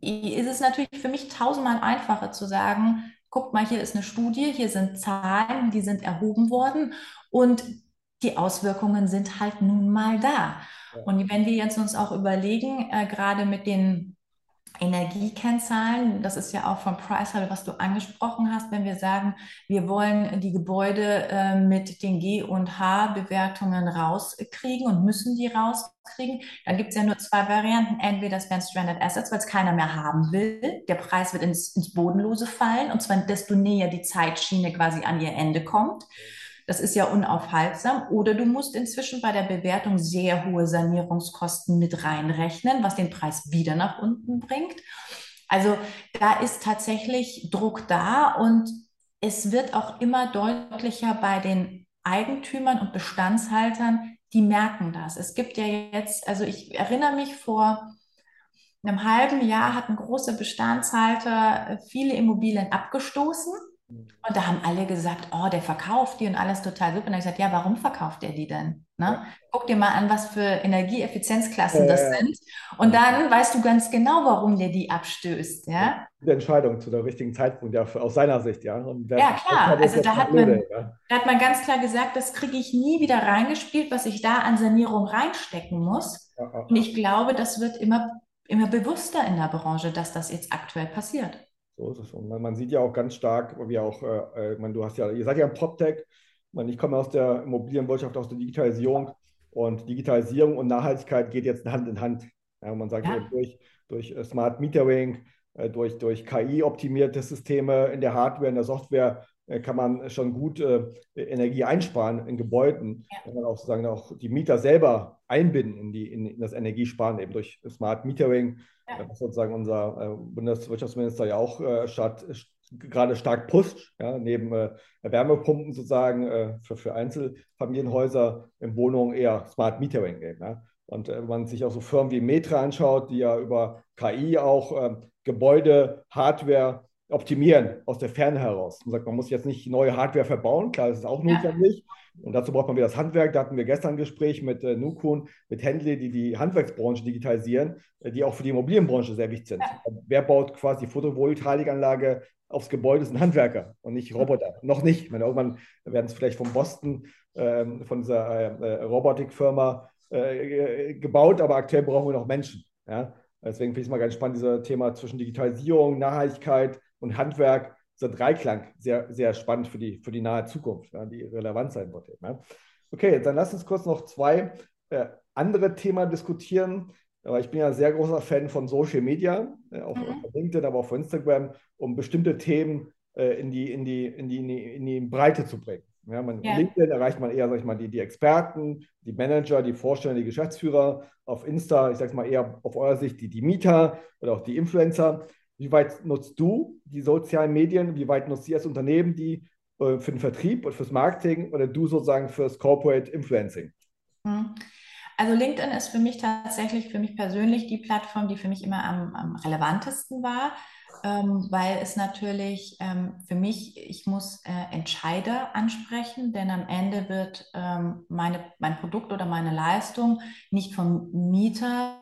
ist 0.00 0.46
es 0.46 0.60
natürlich 0.60 0.88
für 0.94 1.08
mich 1.08 1.28
tausendmal 1.28 1.80
einfacher 1.80 2.32
zu 2.32 2.46
sagen, 2.46 3.12
guckt 3.34 3.52
mal, 3.52 3.66
hier 3.66 3.80
ist 3.80 3.96
eine 3.96 4.04
Studie, 4.04 4.52
hier 4.52 4.68
sind 4.68 4.98
Zahlen, 5.00 5.72
die 5.72 5.80
sind 5.80 6.04
erhoben 6.04 6.50
worden 6.50 6.94
und 7.30 7.64
die 8.22 8.36
Auswirkungen 8.36 9.08
sind 9.08 9.40
halt 9.40 9.60
nun 9.60 9.90
mal 9.90 10.20
da. 10.20 10.60
Und 11.04 11.28
wenn 11.28 11.44
wir 11.44 11.52
jetzt 11.52 11.76
uns 11.76 11.96
auch 11.96 12.12
überlegen, 12.12 12.88
äh, 12.92 13.06
gerade 13.06 13.44
mit 13.44 13.66
den 13.66 14.13
Energiekennzahlen, 14.80 16.22
das 16.22 16.36
ist 16.36 16.52
ja 16.52 16.72
auch 16.72 16.80
von 16.80 16.96
Price, 16.96 17.34
was 17.48 17.64
du 17.64 17.72
angesprochen 17.72 18.52
hast, 18.52 18.72
wenn 18.72 18.84
wir 18.84 18.96
sagen, 18.96 19.36
wir 19.68 19.88
wollen 19.88 20.40
die 20.40 20.52
Gebäude 20.52 21.28
äh, 21.30 21.60
mit 21.60 22.02
den 22.02 22.18
G- 22.18 22.42
und 22.42 22.78
H-Bewertungen 22.78 23.86
rauskriegen 23.86 24.86
und 24.88 25.04
müssen 25.04 25.36
die 25.36 25.46
rauskriegen, 25.46 26.40
dann 26.66 26.76
gibt 26.76 26.90
es 26.90 26.96
ja 26.96 27.04
nur 27.04 27.18
zwei 27.18 27.48
Varianten. 27.48 28.00
Entweder 28.00 28.36
das 28.36 28.50
wären 28.50 28.62
Stranded 28.62 29.00
Assets, 29.00 29.30
weil 29.30 29.38
es 29.38 29.46
keiner 29.46 29.72
mehr 29.72 29.94
haben 29.94 30.32
will. 30.32 30.84
Der 30.88 30.96
Preis 30.96 31.32
wird 31.32 31.44
ins, 31.44 31.76
ins 31.76 31.94
Bodenlose 31.94 32.46
fallen 32.46 32.90
und 32.90 33.00
zwar 33.00 33.18
desto 33.18 33.54
näher 33.54 33.88
die 33.88 34.02
Zeitschiene 34.02 34.72
quasi 34.72 35.04
an 35.04 35.20
ihr 35.20 35.32
Ende 35.32 35.62
kommt. 35.62 36.04
Das 36.66 36.80
ist 36.80 36.94
ja 36.94 37.04
unaufhaltsam. 37.04 38.08
Oder 38.10 38.34
du 38.34 38.46
musst 38.46 38.74
inzwischen 38.74 39.20
bei 39.20 39.32
der 39.32 39.42
Bewertung 39.42 39.98
sehr 39.98 40.46
hohe 40.46 40.66
Sanierungskosten 40.66 41.78
mit 41.78 42.04
reinrechnen, 42.04 42.82
was 42.82 42.96
den 42.96 43.10
Preis 43.10 43.50
wieder 43.50 43.74
nach 43.74 43.98
unten 43.98 44.40
bringt. 44.40 44.76
Also 45.48 45.76
da 46.18 46.40
ist 46.40 46.62
tatsächlich 46.62 47.50
Druck 47.50 47.86
da 47.86 48.34
und 48.34 48.70
es 49.20 49.52
wird 49.52 49.74
auch 49.74 50.00
immer 50.00 50.32
deutlicher 50.32 51.14
bei 51.14 51.38
den 51.38 51.86
Eigentümern 52.02 52.80
und 52.80 52.92
Bestandshaltern, 52.92 54.16
die 54.32 54.42
merken 54.42 54.92
das. 54.92 55.16
Es 55.16 55.34
gibt 55.34 55.56
ja 55.56 55.64
jetzt, 55.64 56.28
also 56.28 56.44
ich 56.44 56.74
erinnere 56.74 57.14
mich 57.14 57.36
vor 57.36 57.94
einem 58.82 59.04
halben 59.04 59.46
Jahr 59.48 59.74
hat 59.74 59.88
ein 59.88 59.96
großer 59.96 60.34
Bestandshalter 60.34 61.78
viele 61.88 62.14
Immobilien 62.14 62.70
abgestoßen 62.70 63.52
und 63.88 64.36
da 64.36 64.46
haben 64.46 64.60
alle 64.64 64.86
gesagt, 64.86 65.28
oh, 65.32 65.48
der 65.50 65.60
verkauft 65.60 66.18
die 66.18 66.26
und 66.26 66.34
alles 66.34 66.62
total 66.62 66.94
super. 66.94 67.06
Und 67.06 67.12
dann 67.12 67.14
habe 67.14 67.18
ich 67.18 67.24
gesagt, 67.24 67.38
ja, 67.38 67.52
warum 67.52 67.76
verkauft 67.76 68.24
er 68.24 68.32
die 68.32 68.46
denn? 68.46 68.86
Ne? 68.96 69.06
Ja. 69.06 69.26
Guck 69.50 69.66
dir 69.66 69.76
mal 69.76 69.90
an, 69.90 70.08
was 70.08 70.28
für 70.28 70.40
Energieeffizienzklassen 70.40 71.86
das 71.86 72.00
sind. 72.16 72.38
Und 72.78 72.94
dann 72.94 73.30
weißt 73.30 73.54
du 73.54 73.62
ganz 73.62 73.90
genau, 73.90 74.24
warum 74.24 74.56
der 74.56 74.70
die 74.70 74.88
abstößt. 74.88 75.66
Ja? 75.68 76.06
Die 76.20 76.30
Entscheidung 76.30 76.80
zu 76.80 76.90
der 76.90 77.04
richtigen 77.04 77.34
Zeitpunkt, 77.34 77.74
ja, 77.74 77.82
aus 77.82 78.14
seiner 78.14 78.40
Sicht, 78.40 78.64
ja. 78.64 78.78
ja, 78.78 79.32
klar. 79.32 79.76
Also 79.78 80.00
da 80.00 80.16
hat, 80.16 80.32
man, 80.32 80.62
ja. 80.70 80.92
da 81.08 81.16
hat 81.16 81.26
man 81.26 81.38
ganz 81.38 81.62
klar 81.62 81.78
gesagt, 81.78 82.16
das 82.16 82.32
kriege 82.32 82.56
ich 82.56 82.72
nie 82.72 83.00
wieder 83.00 83.18
reingespielt, 83.18 83.90
was 83.90 84.06
ich 84.06 84.22
da 84.22 84.38
an 84.38 84.56
Sanierung 84.56 85.06
reinstecken 85.06 85.78
muss. 85.78 86.34
Und 86.36 86.76
ich 86.76 86.94
glaube, 86.94 87.34
das 87.34 87.60
wird 87.60 87.76
immer, 87.76 88.10
immer 88.48 88.68
bewusster 88.68 89.26
in 89.26 89.36
der 89.36 89.48
Branche, 89.48 89.92
dass 89.92 90.12
das 90.12 90.32
jetzt 90.32 90.52
aktuell 90.52 90.86
passiert. 90.86 91.38
So 91.76 91.90
ist 91.90 91.98
es. 91.98 92.12
Und 92.12 92.28
man, 92.28 92.40
man 92.40 92.54
sieht 92.54 92.70
ja 92.70 92.80
auch 92.80 92.92
ganz 92.92 93.14
stark, 93.14 93.56
wie 93.68 93.78
auch, 93.78 94.02
äh, 94.02 94.52
äh, 94.52 94.58
man, 94.58 94.72
du 94.72 94.84
hast 94.84 94.96
ja, 94.96 95.10
ihr 95.10 95.24
seid 95.24 95.38
ja 95.38 95.46
ein 95.46 95.54
PropTech. 95.54 96.04
Man, 96.52 96.68
ich 96.68 96.78
komme 96.78 96.96
aus 96.96 97.10
der 97.10 97.42
Immobilienwirtschaft, 97.42 98.16
aus 98.16 98.28
der 98.28 98.38
Digitalisierung. 98.38 99.10
Und 99.50 99.88
Digitalisierung 99.88 100.56
und 100.56 100.66
Nachhaltigkeit 100.66 101.30
geht 101.30 101.44
jetzt 101.44 101.66
Hand 101.66 101.88
in 101.88 102.00
Hand. 102.00 102.28
Ja, 102.62 102.74
man 102.74 102.88
sagt 102.88 103.06
ja. 103.06 103.26
durch, 103.30 103.58
durch 103.88 104.10
äh, 104.12 104.24
Smart 104.24 104.60
Metering, 104.60 105.24
äh, 105.54 105.68
durch, 105.68 105.98
durch 105.98 106.24
KI-optimierte 106.24 107.22
Systeme 107.22 107.86
in 107.86 108.00
der 108.00 108.14
Hardware, 108.14 108.48
in 108.48 108.54
der 108.54 108.64
Software 108.64 109.24
kann 109.62 109.76
man 109.76 110.08
schon 110.08 110.32
gut 110.32 110.60
äh, 110.60 110.84
Energie 111.14 111.64
einsparen 111.64 112.26
in 112.26 112.36
Gebäuden. 112.36 113.06
Ja. 113.10 113.18
Kann 113.24 113.34
man 113.34 113.44
auch 113.44 113.56
sozusagen 113.56 113.86
auch 113.86 114.16
die 114.16 114.28
Mieter 114.28 114.58
selber 114.58 115.20
einbinden 115.28 115.78
in, 115.78 115.92
die, 115.92 116.12
in, 116.12 116.26
in 116.26 116.40
das 116.40 116.52
Energiesparen, 116.52 117.18
eben 117.18 117.32
durch 117.32 117.60
Smart 117.68 118.04
Metering, 118.04 118.58
ja. 118.88 119.08
was 119.08 119.18
sozusagen 119.18 119.54
unser 119.54 119.96
äh, 120.00 120.16
Bundeswirtschaftsminister 120.16 121.26
ja 121.26 121.36
auch 121.36 121.60
äh, 121.60 121.88
statt, 121.88 122.24
gerade 122.78 123.16
stark 123.16 123.48
pusht, 123.48 123.92
ja, 124.00 124.18
neben 124.18 124.52
äh, 124.52 124.70
Wärmepumpen 125.02 125.72
sozusagen 125.72 126.26
äh, 126.26 126.58
für, 126.62 126.76
für 126.76 126.94
Einzelfamilienhäuser 126.94 128.48
in 128.60 128.76
Wohnungen 128.76 129.14
eher 129.14 129.46
Smart 129.46 129.80
Metering 129.80 130.20
geben. 130.20 130.62
Und 130.86 131.08
äh, 131.08 131.18
wenn 131.18 131.26
man 131.26 131.46
sich 131.46 131.64
auch 131.64 131.70
so 131.70 131.80
Firmen 131.80 132.10
wie 132.10 132.20
Metra 132.20 132.62
anschaut, 132.62 133.10
die 133.10 133.18
ja 133.18 133.38
über 133.38 133.82
KI 133.96 134.38
auch 134.38 134.72
ähm, 134.84 135.10
Gebäude, 135.24 136.04
Hardware 136.10 136.84
optimieren 137.10 137.82
aus 137.86 137.98
der 137.98 138.08
Ferne 138.08 138.40
heraus. 138.40 138.80
Man 138.84 138.92
sagt, 138.92 139.06
man 139.06 139.14
muss 139.14 139.30
jetzt 139.30 139.46
nicht 139.46 139.66
neue 139.66 139.96
Hardware 139.96 140.24
verbauen, 140.24 140.72
klar, 140.72 140.88
das 140.88 140.98
ist 140.98 141.04
auch 141.04 141.22
notwendig. 141.22 141.84
Ja. 141.86 141.94
Und 142.22 142.32
dazu 142.32 142.52
braucht 142.52 142.68
man 142.68 142.76
wieder 142.76 142.86
das 142.86 142.96
Handwerk. 142.96 143.32
Da 143.32 143.40
hatten 143.40 143.56
wir 143.56 143.64
gestern 143.64 143.94
ein 143.94 143.96
Gespräch 143.96 144.42
mit 144.42 144.62
äh, 144.62 144.76
Nukun, 144.76 145.28
mit 145.48 145.62
Händlern, 145.62 145.98
die 145.98 146.10
die 146.10 146.38
Handwerksbranche 146.38 147.04
digitalisieren, 147.04 147.76
äh, 148.00 148.12
die 148.12 148.24
auch 148.24 148.34
für 148.34 148.42
die 148.42 148.50
Immobilienbranche 148.50 149.14
sehr 149.14 149.30
wichtig 149.30 149.48
sind. 149.48 149.60
Ja. 149.60 149.80
Wer 150.06 150.22
baut 150.22 150.54
quasi 150.54 150.86
die 150.86 150.92
Photovoltaikanlage 150.92 152.22
aufs 152.48 152.68
Gebäude? 152.68 153.00
Das 153.00 153.08
sind 153.08 153.20
Handwerker 153.20 153.74
und 153.82 153.94
nicht 153.94 154.14
Roboter. 154.14 154.54
Noch 154.62 154.82
nicht. 154.82 155.06
Ich 155.06 155.10
meine, 155.10 155.24
irgendwann 155.24 155.58
werden 155.84 156.06
es 156.06 156.14
vielleicht 156.14 156.38
von 156.38 156.52
Boston, 156.52 157.06
äh, 157.34 157.64
von 157.84 158.02
dieser 158.02 158.60
äh, 158.60 158.66
äh, 158.66 158.82
Robotikfirma 158.84 159.90
äh, 160.10 160.94
gebaut, 160.94 161.40
aber 161.40 161.56
aktuell 161.56 161.82
brauchen 161.82 162.08
wir 162.08 162.18
noch 162.18 162.26
Menschen. 162.26 162.64
Ja? 162.86 163.12
Deswegen 163.42 163.72
finde 163.72 163.80
ich 163.80 163.86
es 163.88 163.90
mal 163.90 163.98
ganz 163.98 164.14
spannend, 164.14 164.36
dieses 164.36 164.62
Thema 164.62 164.94
zwischen 164.94 165.18
Digitalisierung, 165.18 165.98
Nachhaltigkeit, 165.98 166.80
und 167.04 167.16
Handwerk, 167.16 167.76
dieser 167.96 168.08
Dreiklang, 168.08 168.66
sehr, 168.78 169.12
sehr 169.12 169.34
spannend 169.34 169.68
für 169.68 169.78
die, 169.78 169.98
für 169.98 170.10
die 170.10 170.20
nahe 170.20 170.46
Zukunft, 170.46 170.92
ja, 170.92 171.04
die 171.06 171.22
relevant 171.22 171.72
sein 171.72 171.92
wird. 171.92 172.08
Ja. 172.20 172.40
Okay, 172.90 173.20
dann 173.20 173.36
lass 173.36 173.54
uns 173.54 173.64
kurz 173.64 173.86
noch 173.86 174.06
zwei 174.06 174.52
äh, 174.90 175.06
andere 175.34 175.74
Themen 175.74 176.10
diskutieren. 176.10 176.92
Aber 177.22 177.40
ich 177.40 177.50
bin 177.50 177.60
ja 177.60 177.68
ein 177.68 177.74
sehr 177.74 177.92
großer 177.92 178.20
Fan 178.20 178.48
von 178.48 178.68
Social 178.68 179.00
Media, 179.00 179.56
äh, 179.70 179.80
auch 179.80 179.96
mhm. 179.96 180.24
auf 180.24 180.34
LinkedIn, 180.34 180.64
aber 180.64 180.78
auch 180.78 180.84
auf 180.84 180.92
Instagram, 180.92 181.52
um 181.76 181.94
bestimmte 181.94 182.36
Themen 182.36 182.92
äh, 183.14 183.38
in, 183.40 183.50
die, 183.50 183.72
in, 183.72 183.84
die, 183.84 184.06
in, 184.06 184.28
die, 184.28 184.38
in, 184.38 184.48
die, 184.48 184.74
in 184.74 184.86
die 184.86 185.00
Breite 185.00 185.46
zu 185.46 185.60
bringen. 185.60 185.84
Ja, 186.06 186.20
man, 186.20 186.42
ja. 186.42 186.56
LinkedIn 186.56 186.90
erreicht 186.90 187.18
man 187.18 187.30
eher, 187.30 187.48
sag 187.48 187.58
ich 187.58 187.64
mal, 187.64 187.76
die, 187.76 187.88
die 187.88 188.00
Experten, 188.00 188.84
die 189.00 189.12
Manager, 189.12 189.62
die 189.62 189.72
Vorstände, 189.72 190.18
die 190.18 190.26
Geschäftsführer. 190.26 191.04
Auf 191.24 191.46
Insta, 191.46 191.90
ich 191.90 191.96
sage 191.96 192.14
mal 192.14 192.26
eher 192.26 192.60
auf 192.62 192.76
eurer 192.76 192.96
Sicht, 192.96 193.20
die, 193.20 193.28
die 193.28 193.40
Mieter 193.40 193.98
oder 194.20 194.32
auch 194.34 194.42
die 194.42 194.58
Influencer. 194.58 195.26
Wie 195.56 195.70
weit 195.70 196.04
nutzt 196.04 196.38
du 196.38 196.80
die 196.84 197.02
sozialen 197.02 197.52
Medien? 197.52 197.94
Wie 197.94 198.08
weit 198.08 198.28
nutzt 198.28 198.48
ihr 198.48 198.56
als 198.56 198.66
Unternehmen 198.66 199.14
die 199.14 199.46
äh, 199.78 199.98
für 199.98 200.12
den 200.12 200.20
Vertrieb 200.20 200.66
und 200.66 200.74
fürs 200.74 200.90
Marketing 200.90 201.52
oder 201.52 201.66
du 201.66 201.86
sozusagen 201.86 202.28
fürs 202.28 202.58
Corporate 202.58 203.10
Influencing? 203.10 203.72
Hm. 204.26 204.54
Also 205.16 205.34
LinkedIn 205.34 205.70
ist 205.70 205.88
für 205.88 205.98
mich 205.98 206.18
tatsächlich, 206.18 206.88
für 206.88 206.98
mich 206.98 207.16
persönlich 207.16 207.68
die 207.68 207.78
Plattform, 207.78 208.26
die 208.26 208.36
für 208.36 208.48
mich 208.48 208.64
immer 208.64 208.82
am, 208.82 209.14
am 209.14 209.36
relevantesten 209.36 210.24
war, 210.24 210.52
ähm, 211.04 211.46
weil 211.50 211.78
es 211.80 211.94
natürlich 211.94 212.76
ähm, 212.80 213.20
für 213.28 213.36
mich, 213.36 213.76
ich 213.76 214.06
muss 214.06 214.42
äh, 214.44 214.74
Entscheider 214.74 215.54
ansprechen, 215.54 216.32
denn 216.32 216.50
am 216.50 216.66
Ende 216.68 217.08
wird 217.08 217.48
ähm, 217.54 218.04
meine, 218.08 218.44
mein 218.58 218.76
Produkt 218.78 219.12
oder 219.12 219.24
meine 219.24 219.54
Leistung 219.54 220.20
nicht 220.50 220.74
vom 220.74 221.10
Mieter 221.12 222.00